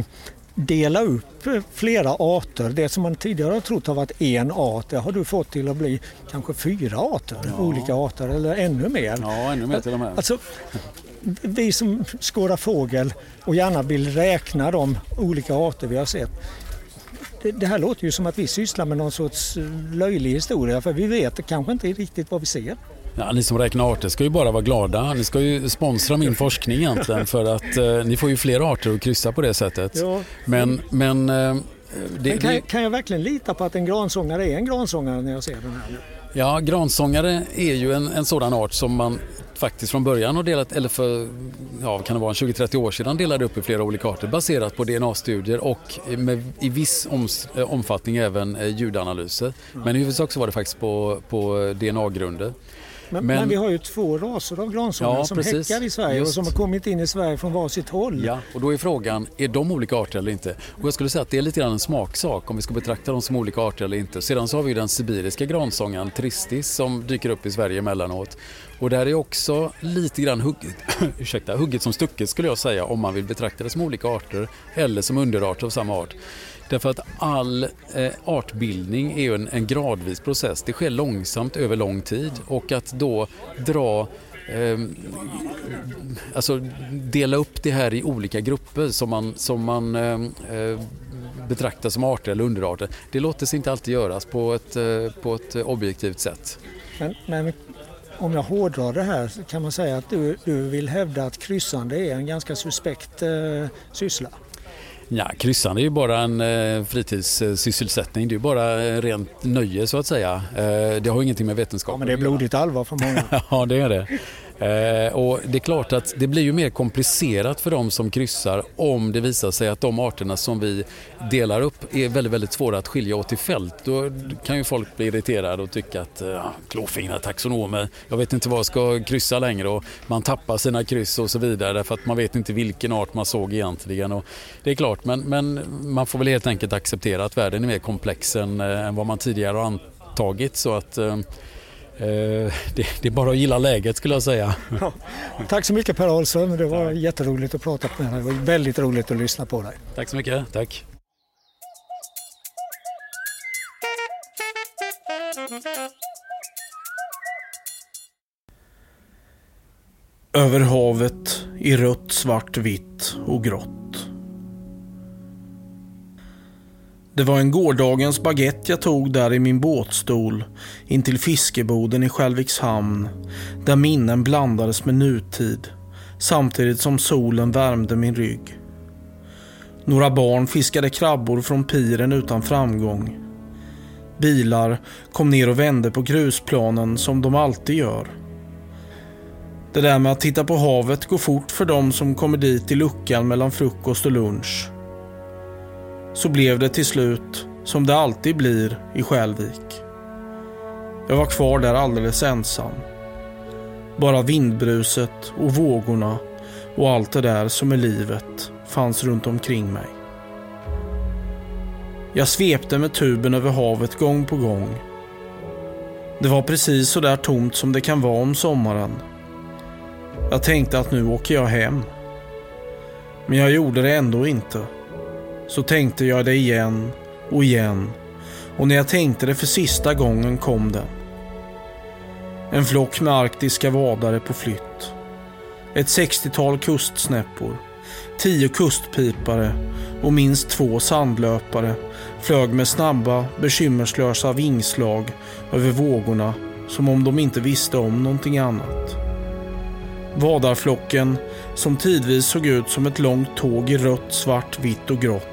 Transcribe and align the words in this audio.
dela 0.55 1.01
upp 1.01 1.47
flera 1.73 2.15
arter. 2.19 2.69
Det 2.69 2.89
som 2.89 3.03
man 3.03 3.15
tidigare 3.15 3.53
har 3.53 3.61
trott 3.61 3.87
har 3.87 3.95
varit 3.95 4.21
en 4.21 4.51
art, 4.51 4.89
det 4.89 4.97
har 4.97 5.11
du 5.11 5.25
fått 5.25 5.51
till 5.51 5.69
att 5.69 5.77
bli 5.77 5.99
kanske 6.31 6.53
fyra 6.53 6.97
arter, 6.97 7.37
ja. 7.43 7.63
olika 7.63 7.93
arter 7.93 8.29
eller 8.29 8.55
ännu 8.55 8.89
mer. 8.89 9.17
Ja, 9.21 9.53
ännu 9.53 9.67
mer 9.67 9.79
till 9.79 9.93
och 9.93 9.99
med. 9.99 10.13
Alltså, 10.15 10.37
vi 11.41 11.71
som 11.71 12.05
skådar 12.19 12.57
fågel 12.57 13.13
och 13.43 13.55
gärna 13.55 13.81
vill 13.81 14.13
räkna 14.13 14.71
de 14.71 14.97
olika 15.17 15.55
arter 15.55 15.87
vi 15.87 15.97
har 15.97 16.05
sett. 16.05 16.31
Det, 17.41 17.51
det 17.51 17.67
här 17.67 17.79
låter 17.79 18.03
ju 18.03 18.11
som 18.11 18.25
att 18.25 18.39
vi 18.39 18.47
sysslar 18.47 18.85
med 18.85 18.97
någon 18.97 19.11
sorts 19.11 19.57
löjlig 19.93 20.31
historia 20.31 20.81
för 20.81 20.93
vi 20.93 21.07
vet 21.07 21.47
kanske 21.47 21.71
inte 21.71 21.87
riktigt 21.87 22.31
vad 22.31 22.39
vi 22.39 22.45
ser. 22.45 22.77
Ja, 23.15 23.31
ni 23.31 23.43
som 23.43 23.57
räknar 23.57 23.91
arter 23.91 24.09
ska 24.09 24.23
ju 24.23 24.29
bara 24.29 24.51
vara 24.51 24.63
glada. 24.63 25.13
Ni 25.13 25.23
ska 25.23 25.39
ju 25.39 25.69
sponsra 25.69 26.17
min 26.17 26.35
forskning 26.35 26.77
egentligen 26.77 27.25
för 27.25 27.55
att 27.55 27.77
eh, 27.77 28.05
ni 28.05 28.17
får 28.17 28.29
ju 28.29 28.37
fler 28.37 28.71
arter 28.71 28.95
att 28.95 29.01
kryssa 29.01 29.31
på 29.31 29.41
det 29.41 29.53
sättet. 29.53 29.91
Ja. 29.95 30.21
Men, 30.45 30.81
men, 30.89 31.29
eh, 31.29 31.55
det, 32.19 32.29
men 32.29 32.39
kan, 32.39 32.61
kan, 32.61 32.83
jag 32.83 32.89
verkligen 32.89 33.23
lita 33.23 33.53
på 33.53 33.63
att 33.63 33.75
en 33.75 33.85
gransångare 33.85 34.49
är 34.49 34.57
en 34.57 34.65
gransångare 34.65 35.21
när 35.21 35.31
jag 35.31 35.43
ser 35.43 35.55
den 35.55 35.71
här? 35.71 35.99
Ja, 36.33 36.59
gransångare 36.59 37.43
är 37.55 37.73
ju 37.73 37.93
en, 37.93 38.07
en 38.07 38.25
sådan 38.25 38.53
art 38.53 38.73
som 38.73 38.95
man 38.95 39.19
faktiskt 39.55 39.91
från 39.91 40.03
början 40.03 40.35
har 40.35 40.43
delat, 40.43 40.71
eller 40.71 40.89
för 40.89 41.27
ja, 41.81 41.99
kan 41.99 42.15
det 42.15 42.21
vara 42.21 42.33
20-30 42.33 42.75
år 42.75 42.91
sedan 42.91 43.17
delade 43.17 43.45
upp 43.45 43.57
i 43.57 43.61
flera 43.61 43.83
olika 43.83 44.07
arter 44.07 44.27
baserat 44.27 44.75
på 44.75 44.83
DNA-studier 44.83 45.63
och 45.63 45.99
med, 46.17 46.43
i 46.59 46.69
viss 46.69 47.07
om, 47.09 47.27
eh, 47.55 47.73
omfattning 47.73 48.17
även 48.17 48.55
eh, 48.55 48.67
ljudanalyser. 48.67 49.53
Mm. 49.73 49.85
Men 49.85 49.95
i 49.95 49.99
huvudsak 49.99 50.31
så 50.31 50.39
var 50.39 50.47
det 50.47 50.53
faktiskt 50.53 50.79
på, 50.79 51.21
på 51.29 51.73
DNA-grunder. 51.79 52.53
Men, 53.13 53.25
men, 53.25 53.35
men, 53.39 53.49
vi 53.49 53.55
har 53.55 53.69
ju 53.69 53.77
två 53.77 54.17
raser 54.17 54.59
av 54.59 54.71
gransångare 54.71 55.17
ja, 55.17 55.25
som 55.25 55.37
precis. 55.37 55.69
häckar 55.69 55.85
i 55.85 55.89
Sverige 55.89 56.17
Just. 56.17 56.29
och 56.29 56.33
som 56.33 56.45
har 56.45 56.51
kommit 56.51 56.87
in 56.87 56.99
i 56.99 57.07
Sverige 57.07 57.37
från 57.37 57.53
varsitt 57.53 57.89
håll. 57.89 58.25
Ja, 58.25 58.39
och 58.53 58.61
då 58.61 58.73
är 58.73 58.77
frågan, 58.77 59.27
är 59.37 59.47
de 59.47 59.71
olika 59.71 59.95
arter 59.95 60.19
eller 60.19 60.31
inte? 60.31 60.55
Och 60.81 60.83
jag 60.87 60.93
skulle 60.93 61.09
säga 61.09 61.21
att 61.21 61.29
det 61.29 61.37
är 61.37 61.41
lite 61.41 61.59
grann 61.59 61.71
en 61.71 61.79
smaksak 61.79 62.49
om 62.49 62.55
vi 62.55 62.61
ska 62.61 62.73
betrakta 62.73 63.11
dem 63.11 63.21
som 63.21 63.35
olika 63.35 63.61
arter 63.61 63.85
eller 63.85 63.97
inte. 63.97 64.21
Sedan 64.21 64.47
så 64.47 64.57
har 64.57 64.63
vi 64.63 64.73
den 64.73 64.87
sibiriska 64.87 65.45
gransångaren 65.45 66.11
Tristis 66.11 66.67
som 66.67 67.07
dyker 67.07 67.29
upp 67.29 67.45
i 67.45 67.51
Sverige 67.51 67.79
emellanåt. 67.79 68.37
Och 68.83 68.89
där 68.89 69.05
är 69.05 69.13
också 69.13 69.71
lite 69.79 70.21
grann 70.21 70.41
hugget, 70.41 70.75
ursäkta, 71.17 71.55
hugget 71.55 71.81
som 71.81 71.93
stucket 71.93 72.29
skulle 72.29 72.47
jag 72.47 72.57
säga 72.57 72.85
om 72.85 72.99
man 72.99 73.13
vill 73.13 73.23
betrakta 73.23 73.63
det 73.63 73.69
som 73.69 73.81
olika 73.81 74.07
arter 74.07 74.47
eller 74.73 75.01
som 75.01 75.17
underarter 75.17 75.65
av 75.65 75.69
samma 75.69 75.97
art. 75.97 76.15
Därför 76.69 76.89
att 76.89 76.99
all 77.17 77.63
eh, 77.93 78.11
artbildning 78.25 79.11
är 79.11 79.21
ju 79.21 79.35
en, 79.35 79.47
en 79.47 79.67
gradvis 79.67 80.19
process. 80.19 80.63
Det 80.63 80.73
sker 80.73 80.89
långsamt 80.89 81.57
över 81.57 81.75
lång 81.75 82.01
tid 82.01 82.31
och 82.47 82.71
att 82.71 82.91
då 82.91 83.27
dra 83.65 84.07
eh, 84.49 84.79
alltså 86.33 86.59
dela 86.91 87.37
upp 87.37 87.63
det 87.63 87.71
här 87.71 87.93
i 87.93 88.03
olika 88.03 88.39
grupper 88.39 88.89
som 88.89 89.09
man, 89.09 89.33
som 89.35 89.63
man 89.63 89.95
ehm, 89.95 90.33
eh, 90.51 90.79
betraktar 91.49 91.89
som 91.89 92.03
arter 92.03 92.31
eller 92.31 92.43
underarter. 92.43 92.87
Det 93.11 93.19
låter 93.19 93.45
sig 93.45 93.57
inte 93.57 93.71
alltid 93.71 93.93
göras 93.93 94.25
på 94.25 94.53
ett, 94.53 94.75
eh, 94.75 95.21
på 95.21 95.35
ett 95.35 95.55
objektivt 95.55 96.19
sätt. 96.19 96.59
Men, 96.99 97.15
men 97.25 97.53
om 98.17 98.33
jag 98.33 98.43
hårdrar 98.43 98.93
det 98.93 99.03
här 99.03 99.27
så 99.27 99.43
kan 99.43 99.61
man 99.61 99.71
säga 99.71 99.97
att 99.97 100.09
du, 100.09 100.37
du 100.43 100.69
vill 100.69 100.89
hävda 100.89 101.23
att 101.23 101.37
kryssande 101.37 101.97
är 101.97 102.15
en 102.15 102.25
ganska 102.25 102.55
suspekt 102.55 103.21
eh, 103.21 103.29
syssla? 103.91 104.29
Ja, 105.07 105.31
kryssande 105.37 105.81
är 105.81 105.83
ju 105.83 105.89
bara 105.89 106.19
en 106.19 106.41
eh, 106.41 106.83
fritidssysselsättning. 106.83 108.27
Det 108.27 108.31
är 108.31 108.35
ju 108.35 108.39
bara 108.39 108.83
eh, 108.83 109.01
rent 109.01 109.43
nöje 109.43 109.87
så 109.87 109.97
att 109.97 110.07
säga. 110.07 110.41
Eh, 110.55 111.01
det 111.01 111.09
har 111.09 111.23
ingenting 111.23 111.45
med 111.45 111.55
vetenskap 111.55 111.93
ja, 111.93 111.97
men 111.97 112.07
det 112.07 112.13
är 112.13 112.17
blodigt 112.17 112.53
allvar 112.53 112.83
för 112.83 112.95
många. 112.95 113.23
ja, 113.51 113.65
det 113.65 113.75
är 113.75 113.89
det. 113.89 114.07
Eh, 114.63 115.13
och 115.13 115.39
det 115.45 115.57
är 115.57 115.59
klart 115.59 115.93
att 115.93 116.13
det 116.17 116.27
blir 116.27 116.41
ju 116.41 116.53
mer 116.53 116.69
komplicerat 116.69 117.61
för 117.61 117.71
de 117.71 117.91
som 117.91 118.09
kryssar 118.09 118.63
om 118.75 119.11
det 119.11 119.19
visar 119.19 119.51
sig 119.51 119.67
att 119.67 119.81
de 119.81 119.99
arterna 119.99 120.37
som 120.37 120.59
vi 120.59 120.83
delar 121.31 121.61
upp 121.61 121.95
är 121.95 122.09
väldigt, 122.09 122.33
väldigt 122.33 122.53
svåra 122.53 122.77
att 122.77 122.87
skilja 122.87 123.15
åt 123.15 123.33
i 123.33 123.35
fält. 123.35 123.75
Då 123.83 124.11
kan 124.45 124.57
ju 124.57 124.63
folk 124.63 124.97
bli 124.97 125.05
irriterade 125.05 125.63
och 125.63 125.71
tycka 125.71 126.01
att 126.01 126.21
eh, 126.21 126.45
klåfingrar 126.67 127.19
taxonomer, 127.19 127.89
jag 128.07 128.17
vet 128.17 128.33
inte 128.33 128.49
vad 128.49 128.59
jag 128.59 128.65
ska 128.65 129.03
kryssa 129.03 129.39
längre 129.39 129.69
och 129.69 129.83
man 130.07 130.21
tappar 130.21 130.57
sina 130.57 130.83
kryss 130.83 131.19
och 131.19 131.31
så 131.31 131.39
vidare 131.39 131.73
därför 131.73 131.93
att 131.93 132.05
man 132.05 132.17
vet 132.17 132.35
inte 132.35 132.53
vilken 132.53 132.91
art 132.91 133.13
man 133.13 133.25
såg 133.25 133.53
egentligen. 133.53 134.11
Och 134.11 134.25
det 134.63 134.71
är 134.71 134.75
klart, 134.75 135.05
men, 135.05 135.19
men 135.19 135.59
man 135.81 136.05
får 136.05 136.19
väl 136.19 136.27
helt 136.27 136.47
enkelt 136.47 136.73
acceptera 136.73 137.25
att 137.25 137.37
världen 137.37 137.63
är 137.63 137.67
mer 137.67 137.79
komplex 137.79 138.35
än, 138.35 138.61
eh, 138.61 138.87
än 138.87 138.95
vad 138.95 139.05
man 139.05 139.17
tidigare 139.17 139.57
har 139.57 139.65
antagit. 139.65 140.55
Så 140.55 140.73
att 140.73 140.97
eh, 140.97 141.17
det, 141.97 142.51
det, 143.01 143.05
är 143.05 143.11
bara 143.11 143.29
att 143.29 143.37
gilla 143.37 143.57
läget 143.57 143.97
skulle 143.97 144.15
jag 144.15 144.23
säga. 144.23 144.55
Ja, 144.81 144.93
tack 145.47 145.65
så 145.65 145.73
mycket 145.73 145.97
Per 145.97 146.07
Ahlström. 146.07 146.57
Det 146.57 146.65
var 146.65 146.91
jätteroligt 146.91 147.55
att 147.55 147.61
prata 147.61 147.89
med 147.97 148.13
dig. 148.13 148.19
Det 148.19 148.25
var 148.25 148.45
väldigt 148.45 148.79
roligt 148.79 149.11
att 149.11 149.17
lyssna 149.17 149.45
på 149.45 149.61
dig. 149.61 149.73
Tack 149.95 150.09
så 150.09 150.15
mycket. 150.15 150.53
Tack. 150.53 150.85
Över 160.33 160.59
havet 160.59 161.45
i 161.59 161.77
rött, 161.77 162.11
svart, 162.11 162.57
vitt 162.57 163.15
och 163.25 163.43
grått. 163.43 163.82
Det 167.15 167.23
var 167.23 167.39
en 167.39 167.51
gårdagens 167.51 168.23
baguette 168.23 168.71
jag 168.71 168.81
tog 168.81 169.13
där 169.13 169.33
i 169.33 169.39
min 169.39 169.59
båtstol 169.59 170.43
intill 170.87 171.19
fiskeboden 171.19 172.03
i 172.03 172.09
Skälviks 172.09 172.59
hamn 172.59 173.09
där 173.65 173.75
minnen 173.75 174.23
blandades 174.23 174.85
med 174.85 174.95
nutid 174.95 175.67
samtidigt 176.19 176.79
som 176.79 176.99
solen 176.99 177.51
värmde 177.51 177.95
min 177.95 178.15
rygg. 178.15 178.59
Några 179.85 180.09
barn 180.09 180.47
fiskade 180.47 180.89
krabbor 180.89 181.41
från 181.41 181.63
piren 181.63 182.11
utan 182.11 182.41
framgång. 182.41 183.19
Bilar 184.17 184.81
kom 185.11 185.29
ner 185.29 185.49
och 185.49 185.59
vände 185.59 185.91
på 185.91 186.01
grusplanen 186.01 186.97
som 186.97 187.21
de 187.21 187.35
alltid 187.35 187.75
gör. 187.75 188.07
Det 189.73 189.81
där 189.81 189.99
med 189.99 190.11
att 190.11 190.19
titta 190.19 190.43
på 190.43 190.55
havet 190.55 191.05
går 191.05 191.17
fort 191.17 191.51
för 191.51 191.65
de 191.65 191.91
som 191.91 192.15
kommer 192.15 192.37
dit 192.37 192.71
i 192.71 192.75
luckan 192.75 193.27
mellan 193.27 193.51
frukost 193.51 194.05
och 194.05 194.11
lunch. 194.11 194.72
Så 196.13 196.29
blev 196.29 196.59
det 196.59 196.69
till 196.69 196.85
slut 196.85 197.47
som 197.63 197.87
det 197.87 197.95
alltid 197.95 198.37
blir 198.37 198.79
i 198.95 199.03
Skälvik. 199.03 199.81
Jag 201.09 201.15
var 201.15 201.25
kvar 201.25 201.59
där 201.59 201.73
alldeles 201.73 202.23
ensam. 202.23 202.71
Bara 203.97 204.21
vindbruset 204.21 205.33
och 205.37 205.55
vågorna 205.55 206.17
och 206.75 206.89
allt 206.89 207.11
det 207.11 207.21
där 207.21 207.47
som 207.47 207.71
är 207.71 207.77
livet 207.77 208.51
fanns 208.67 209.03
runt 209.03 209.27
omkring 209.27 209.73
mig. 209.73 209.87
Jag 212.13 212.27
svepte 212.27 212.77
med 212.77 212.93
tuben 212.93 213.33
över 213.33 213.51
havet 213.51 213.99
gång 213.99 214.25
på 214.25 214.37
gång. 214.37 214.69
Det 216.19 216.27
var 216.27 216.41
precis 216.41 216.89
så 216.89 216.99
där 216.99 217.15
tomt 217.15 217.55
som 217.55 217.71
det 217.71 217.81
kan 217.81 218.01
vara 218.01 218.21
om 218.21 218.35
sommaren. 218.35 218.91
Jag 220.31 220.43
tänkte 220.43 220.79
att 220.79 220.91
nu 220.91 221.07
åker 221.07 221.35
jag 221.35 221.45
hem. 221.45 221.83
Men 223.25 223.37
jag 223.37 223.51
gjorde 223.51 223.81
det 223.81 223.95
ändå 223.95 224.27
inte. 224.27 224.59
Så 225.55 225.63
tänkte 225.63 226.05
jag 226.05 226.25
det 226.25 226.35
igen 226.35 226.91
och 227.29 227.43
igen 227.43 227.91
och 228.57 228.67
när 228.67 228.75
jag 228.75 228.87
tänkte 228.87 229.25
det 229.25 229.35
för 229.35 229.45
sista 229.45 229.93
gången 229.93 230.37
kom 230.37 230.71
den. 230.71 230.85
En 232.51 232.65
flock 232.65 233.01
med 233.01 233.13
arktiska 233.13 233.69
vadare 233.69 234.19
på 234.19 234.33
flytt. 234.33 234.93
Ett 235.75 235.87
60-tal 235.87 236.57
kustsnäppor. 236.57 237.57
Tio 238.17 238.47
kustpipare 238.47 239.55
och 240.01 240.13
minst 240.13 240.49
två 240.49 240.79
sandlöpare 240.79 241.73
flög 242.21 242.49
med 242.49 242.67
snabba, 242.67 243.25
bekymmerslösa 243.41 244.33
vingslag 244.33 245.11
över 245.51 245.71
vågorna 245.71 246.33
som 246.67 246.89
om 246.89 247.03
de 247.03 247.19
inte 247.19 247.41
visste 247.41 247.77
om 247.77 248.03
någonting 248.03 248.37
annat. 248.37 248.95
Vadarflocken, 250.15 251.17
som 251.55 251.77
tidvis 251.77 252.25
såg 252.25 252.45
ut 252.45 252.69
som 252.69 252.85
ett 252.85 252.99
långt 252.99 253.37
tåg 253.37 253.69
i 253.69 253.77
rött, 253.77 254.13
svart, 254.13 254.59
vitt 254.59 254.89
och 254.89 255.01
grått, 255.01 255.32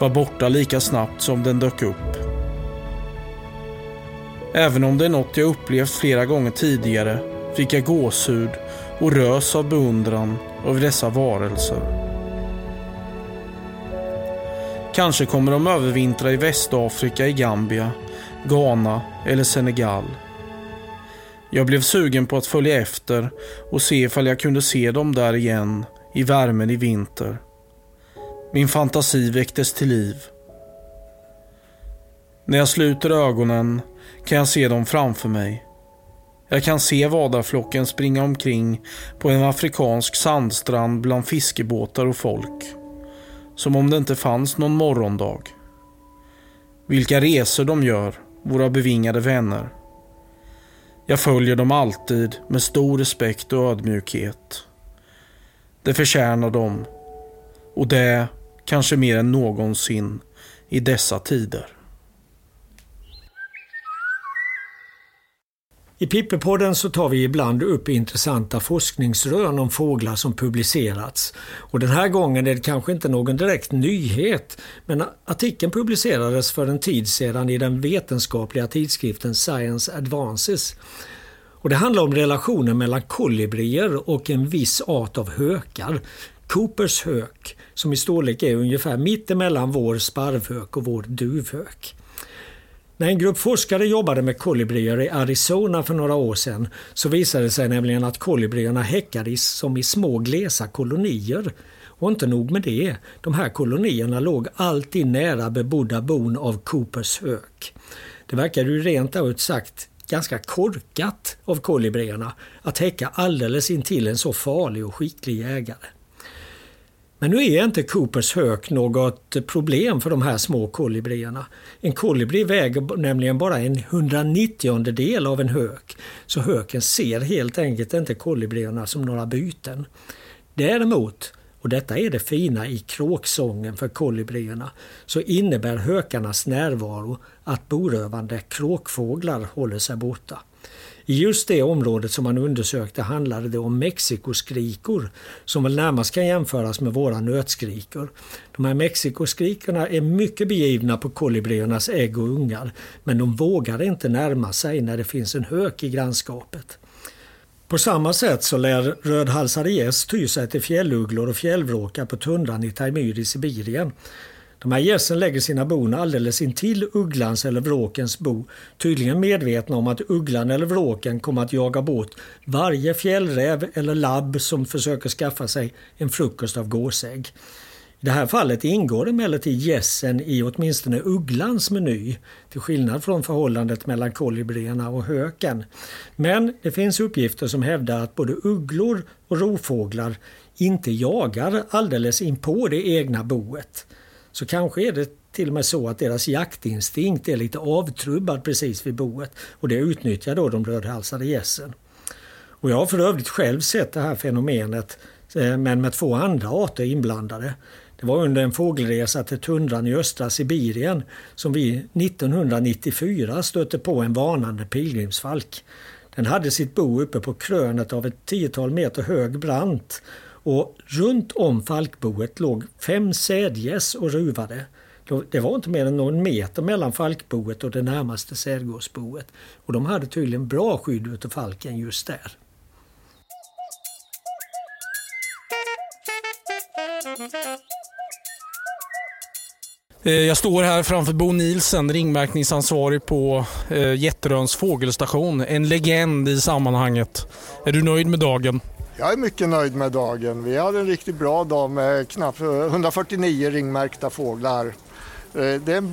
var 0.00 0.08
borta 0.08 0.48
lika 0.48 0.80
snabbt 0.80 1.22
som 1.22 1.42
den 1.42 1.58
dök 1.58 1.82
upp. 1.82 2.16
Även 4.54 4.84
om 4.84 4.98
det 4.98 5.04
är 5.04 5.08
något 5.08 5.36
jag 5.36 5.48
upplevt 5.48 5.90
flera 5.90 6.26
gånger 6.26 6.50
tidigare 6.50 7.18
fick 7.56 7.72
jag 7.72 7.84
gåshud 7.84 8.50
och 8.98 9.12
rös 9.12 9.56
av 9.56 9.68
beundran 9.68 10.36
över 10.66 10.80
dessa 10.80 11.08
varelser. 11.08 12.06
Kanske 14.94 15.26
kommer 15.26 15.52
de 15.52 15.66
övervintra 15.66 16.32
i 16.32 16.36
Västafrika, 16.36 17.26
i 17.26 17.32
Gambia, 17.32 17.90
Ghana 18.44 19.00
eller 19.26 19.44
Senegal. 19.44 20.04
Jag 21.50 21.66
blev 21.66 21.80
sugen 21.80 22.26
på 22.26 22.36
att 22.36 22.46
följa 22.46 22.80
efter 22.82 23.30
och 23.70 23.82
se 23.82 23.96
ifall 23.96 24.26
jag 24.26 24.40
kunde 24.40 24.62
se 24.62 24.90
dem 24.90 25.14
där 25.14 25.34
igen 25.34 25.84
i 26.14 26.22
värmen 26.22 26.70
i 26.70 26.76
vinter. 26.76 27.38
Min 28.56 28.68
fantasi 28.68 29.30
väcktes 29.30 29.72
till 29.72 29.88
liv. 29.88 30.16
När 32.44 32.58
jag 32.58 32.68
sluter 32.68 33.10
ögonen 33.10 33.80
kan 34.24 34.38
jag 34.38 34.48
se 34.48 34.68
dem 34.68 34.86
framför 34.86 35.28
mig. 35.28 35.64
Jag 36.48 36.62
kan 36.62 36.80
se 36.80 37.06
vadarflocken 37.06 37.86
springa 37.86 38.24
omkring 38.24 38.80
på 39.18 39.30
en 39.30 39.42
afrikansk 39.42 40.16
sandstrand 40.16 41.00
bland 41.00 41.26
fiskebåtar 41.26 42.06
och 42.06 42.16
folk. 42.16 42.64
Som 43.56 43.76
om 43.76 43.90
det 43.90 43.96
inte 43.96 44.16
fanns 44.16 44.58
någon 44.58 44.72
morgondag. 44.72 45.42
Vilka 46.86 47.20
resor 47.20 47.64
de 47.64 47.82
gör, 47.82 48.14
våra 48.42 48.70
bevingade 48.70 49.20
vänner. 49.20 49.68
Jag 51.06 51.20
följer 51.20 51.56
dem 51.56 51.72
alltid 51.72 52.36
med 52.48 52.62
stor 52.62 52.98
respekt 52.98 53.52
och 53.52 53.70
ödmjukhet. 53.70 54.64
Det 55.82 55.94
förtjänar 55.94 56.50
de. 56.50 56.84
Och 57.74 57.88
det 57.88 58.28
kanske 58.66 58.96
mer 58.96 59.18
än 59.18 59.32
någonsin 59.32 60.20
i 60.68 60.80
dessa 60.80 61.18
tider. 61.18 61.66
I 65.98 66.06
Pippepodden 66.06 66.74
så 66.74 66.90
tar 66.90 67.08
vi 67.08 67.22
ibland 67.22 67.62
upp 67.62 67.88
intressanta 67.88 68.60
forskningsrön 68.60 69.58
om 69.58 69.70
fåglar 69.70 70.14
som 70.14 70.32
publicerats. 70.32 71.34
Och 71.46 71.80
den 71.80 71.88
här 71.90 72.08
gången 72.08 72.46
är 72.46 72.54
det 72.54 72.60
kanske 72.60 72.92
inte 72.92 73.08
någon 73.08 73.36
direkt 73.36 73.72
nyhet, 73.72 74.58
men 74.86 75.04
artikeln 75.24 75.72
publicerades 75.72 76.52
för 76.52 76.66
en 76.66 76.80
tid 76.80 77.08
sedan 77.08 77.50
i 77.50 77.58
den 77.58 77.80
vetenskapliga 77.80 78.66
tidskriften 78.66 79.34
Science 79.34 79.96
Advances. 79.96 80.76
Och 81.52 81.68
det 81.68 81.76
handlar 81.76 82.02
om 82.02 82.14
relationen 82.14 82.78
mellan 82.78 83.02
kolibrier 83.02 84.10
och 84.10 84.30
en 84.30 84.48
viss 84.48 84.80
art 84.86 85.18
av 85.18 85.30
hökar, 85.30 86.00
Coopers 86.46 87.04
hök, 87.04 87.55
som 87.76 87.92
i 87.92 87.96
storlek 87.96 88.42
är 88.42 88.56
ungefär 88.56 88.96
mittemellan 88.96 89.72
vår 89.72 89.98
sparvhök 89.98 90.76
och 90.76 90.84
vår 90.84 91.04
duvhök. 91.08 91.94
När 92.96 93.08
en 93.08 93.18
grupp 93.18 93.38
forskare 93.38 93.86
jobbade 93.86 94.22
med 94.22 94.38
kolibrier 94.38 95.00
i 95.00 95.10
Arizona 95.10 95.82
för 95.82 95.94
några 95.94 96.14
år 96.14 96.34
sedan 96.34 96.68
så 96.94 97.08
visade 97.08 97.44
det 97.44 97.50
sig 97.50 97.68
nämligen 97.68 98.04
att 98.04 98.18
kolibrierna 98.18 98.82
häckade 98.82 99.36
som 99.36 99.76
i 99.76 99.82
små 99.82 100.18
glesa 100.18 100.66
kolonier. 100.66 101.52
Och 101.98 102.10
inte 102.10 102.26
nog 102.26 102.50
med 102.50 102.62
det, 102.62 102.96
de 103.20 103.34
här 103.34 103.48
kolonierna 103.48 104.20
låg 104.20 104.48
alltid 104.54 105.06
nära 105.06 105.50
bebodda 105.50 106.00
bon 106.00 106.36
av 106.36 106.58
Coopers 106.58 107.20
hök. 107.20 107.74
Det 108.26 108.36
verkade 108.36 108.70
ju 108.70 108.82
rent 108.82 109.16
ut 109.16 109.40
sagt 109.40 109.88
ganska 110.08 110.38
korkat 110.38 111.36
av 111.44 111.56
kolibrierna 111.56 112.32
att 112.62 112.78
häcka 112.78 113.10
alldeles 113.14 113.70
intill 113.70 114.06
en 114.06 114.18
så 114.18 114.32
farlig 114.32 114.86
och 114.86 114.94
skicklig 114.94 115.36
jägare. 115.36 115.86
Men 117.18 117.30
nu 117.30 117.36
är 117.36 117.64
inte 117.64 117.82
Coopers 117.82 118.36
hök 118.36 118.70
något 118.70 119.46
problem 119.46 120.00
för 120.00 120.10
de 120.10 120.22
här 120.22 120.36
små 120.36 120.66
kolibrierna. 120.66 121.46
En 121.80 121.92
kolibri 121.92 122.44
väger 122.44 122.96
nämligen 122.96 123.38
bara 123.38 123.58
en 123.58 123.76
190 123.76 124.92
del 124.92 125.26
av 125.26 125.40
en 125.40 125.48
hök, 125.48 125.96
så 126.26 126.40
höken 126.40 126.82
ser 126.82 127.20
helt 127.20 127.58
enkelt 127.58 127.94
inte 127.94 128.14
kolibrierna 128.14 128.86
som 128.86 129.02
några 129.02 129.26
byten. 129.26 129.86
Däremot, 130.54 131.32
och 131.60 131.68
detta 131.68 131.98
är 131.98 132.10
det 132.10 132.18
fina 132.18 132.66
i 132.66 132.78
kråksången 132.78 133.76
för 133.76 133.88
kolibrierna, 133.88 134.70
så 135.06 135.20
innebär 135.20 135.76
hökarnas 135.76 136.46
närvaro 136.46 137.18
att 137.44 137.68
borövande 137.68 138.40
kråkfåglar 138.40 139.46
håller 139.54 139.78
sig 139.78 139.96
borta. 139.96 140.38
I 141.08 141.18
just 141.18 141.48
det 141.48 141.62
området 141.62 142.10
som 142.10 142.24
man 142.24 142.38
undersökte 142.38 143.02
handlade 143.02 143.48
det 143.48 143.58
om 143.58 143.78
mexikoskrikor 143.78 145.10
som 145.44 145.62
väl 145.62 145.76
närmast 145.76 146.14
kan 146.14 146.26
jämföras 146.26 146.80
med 146.80 146.92
våra 146.94 147.20
nötskrikor. 147.20 148.10
De 148.56 148.64
här 148.64 148.74
mexikoskrikorna 148.74 149.88
är 149.88 150.00
mycket 150.00 150.48
begivna 150.48 150.96
på 150.96 151.10
kolibriernas 151.10 151.88
ägg 151.88 152.18
och 152.18 152.28
ungar 152.28 152.72
men 153.04 153.18
de 153.18 153.36
vågar 153.36 153.82
inte 153.82 154.08
närma 154.08 154.52
sig 154.52 154.80
när 154.80 154.96
det 154.96 155.04
finns 155.04 155.34
en 155.34 155.44
hök 155.44 155.82
i 155.82 155.88
grannskapet. 155.88 156.78
På 157.68 157.78
samma 157.78 158.12
sätt 158.12 158.42
så 158.42 158.56
lär 158.56 158.82
rödhalsade 159.02 159.70
gäss 159.70 160.06
ty 160.06 160.28
sig 160.28 160.48
till 160.48 160.62
fjällugglor 160.62 161.28
och 161.28 161.36
fjällvråkar 161.36 162.04
på 162.04 162.16
tundran 162.16 162.64
i 162.64 162.70
Taimyr 162.70 163.18
i 163.18 163.24
Sibirien. 163.24 163.92
De 164.66 164.72
här 164.72 164.78
gässen 164.78 165.18
lägger 165.18 165.40
sina 165.40 165.64
bon 165.64 165.94
alldeles 165.94 166.42
intill 166.42 166.88
ugglans 166.92 167.44
eller 167.44 167.60
vråkens 167.60 168.18
bo, 168.18 168.44
tydligen 168.78 169.20
medvetna 169.20 169.76
om 169.76 169.86
att 169.86 170.00
ugglan 170.08 170.50
eller 170.50 170.66
vråken 170.66 171.20
kommer 171.20 171.42
att 171.42 171.52
jaga 171.52 171.82
bort 171.82 172.10
varje 172.44 172.94
fjällräv 172.94 173.70
eller 173.74 173.94
labb 173.94 174.40
som 174.40 174.66
försöker 174.66 175.08
skaffa 175.08 175.48
sig 175.48 175.74
en 175.96 176.08
frukost 176.08 176.56
av 176.56 176.68
gåsägg. 176.68 177.26
I 178.00 178.06
det 178.06 178.10
här 178.10 178.26
fallet 178.26 178.64
ingår 178.64 179.08
emellertid 179.08 179.58
gässen 179.58 180.20
i 180.20 180.42
åtminstone 180.42 181.00
ugglans 181.04 181.70
meny, 181.70 182.16
till 182.50 182.60
skillnad 182.60 183.04
från 183.04 183.22
förhållandet 183.22 183.86
mellan 183.86 184.12
kolibrierna 184.12 184.88
och 184.88 185.04
höken. 185.04 185.64
Men 186.16 186.54
det 186.62 186.70
finns 186.70 187.00
uppgifter 187.00 187.46
som 187.46 187.62
hävdar 187.62 188.04
att 188.04 188.14
både 188.14 188.32
ugglor 188.32 189.02
och 189.28 189.40
rovfåglar 189.40 190.16
inte 190.56 190.90
jagar 190.90 191.62
alldeles 191.70 192.22
inpå 192.22 192.68
det 192.68 192.88
egna 192.88 193.24
boet 193.24 193.86
så 194.36 194.46
kanske 194.46 194.88
är 194.88 194.92
det 194.92 195.32
till 195.32 195.48
och 195.48 195.54
med 195.54 195.64
så 195.64 195.88
att 195.88 195.98
deras 195.98 196.28
jaktinstinkt 196.28 197.28
är 197.28 197.36
lite 197.36 197.58
avtrubbad 197.58 198.44
precis 198.44 198.86
vid 198.86 198.94
boet 198.94 199.30
och 199.52 199.68
det 199.68 199.74
utnyttjar 199.74 200.34
då 200.34 200.48
de 200.48 200.64
rödhalsade 200.64 201.26
gässen. 201.26 201.72
Och 202.48 202.70
jag 202.70 202.76
har 202.76 202.86
för 202.86 202.98
övrigt 202.98 203.28
själv 203.28 203.60
sett 203.60 203.92
det 203.92 204.00
här 204.00 204.14
fenomenet 204.14 204.98
eh, 205.34 205.56
men 205.56 205.80
med 205.80 205.92
två 205.92 206.14
andra 206.14 206.48
arter 206.48 206.84
inblandade. 206.84 207.54
Det 208.00 208.06
var 208.06 208.24
under 208.24 208.42
en 208.42 208.52
fågelresa 208.52 209.24
till 209.24 209.38
tundran 209.38 209.86
i 209.86 209.94
östra 209.94 210.30
Sibirien 210.30 211.02
som 211.34 211.52
vi 211.52 211.86
1994 211.92 213.42
stötte 213.42 213.78
på 213.78 214.00
en 214.00 214.12
varnande 214.12 214.64
pilgrimsfalk. 214.64 215.64
Den 216.14 216.26
hade 216.26 216.50
sitt 216.50 216.74
bo 216.74 217.02
uppe 217.02 217.20
på 217.20 217.34
krönet 217.34 217.92
av 217.92 218.06
ett 218.06 218.26
tiotal 218.26 218.70
meter 218.70 219.02
hög 219.02 219.38
brant 219.38 220.02
och 220.46 220.76
runt 220.86 221.32
om 221.32 221.62
falkboet 221.62 222.40
låg 222.40 222.64
fem 222.86 223.14
sädgäss 223.14 223.94
och 223.94 224.10
ruvade. 224.12 224.64
Det 225.30 225.40
var 225.40 225.54
inte 225.54 225.70
mer 225.70 225.86
än 225.86 225.96
någon 225.96 226.22
meter 226.22 226.62
mellan 226.62 226.92
falkboet 226.92 227.64
och 227.64 227.70
det 227.70 227.82
närmaste 227.82 228.36
sädgårdsboet. 228.36 229.26
Och 229.66 229.72
de 229.72 229.86
hade 229.86 230.06
tydligen 230.06 230.48
bra 230.48 230.78
skydd 230.78 231.06
utav 231.06 231.28
falken 231.28 231.78
just 231.78 232.06
där. 232.06 232.32
Eh, 240.02 240.12
jag 240.12 240.36
står 240.36 240.62
här 240.62 240.82
framför 240.82 241.12
Bo 241.12 241.32
Nielsen, 241.32 241.92
ringmärkningsansvarig 241.92 243.06
på 243.06 243.46
eh, 243.68 243.94
Jätteröns 243.94 244.54
fågelstation. 244.54 245.40
En 245.40 245.68
legend 245.68 246.28
i 246.28 246.40
sammanhanget. 246.40 247.26
Är 247.66 247.72
du 247.72 247.82
nöjd 247.82 248.06
med 248.06 248.18
dagen? 248.18 248.60
Jag 248.98 249.12
är 249.12 249.16
mycket 249.16 249.48
nöjd 249.48 249.74
med 249.76 249.92
dagen. 249.92 250.44
Vi 250.44 250.58
hade 250.58 250.78
en 250.80 250.86
riktigt 250.86 251.14
bra 251.14 251.44
dag 251.44 251.70
med 251.70 252.08
knappt 252.08 252.40
149 252.40 253.50
ringmärkta 253.50 254.10
fåglar. 254.10 254.66
Eh, 254.66 254.72
det 255.34 255.72
är 255.72 255.84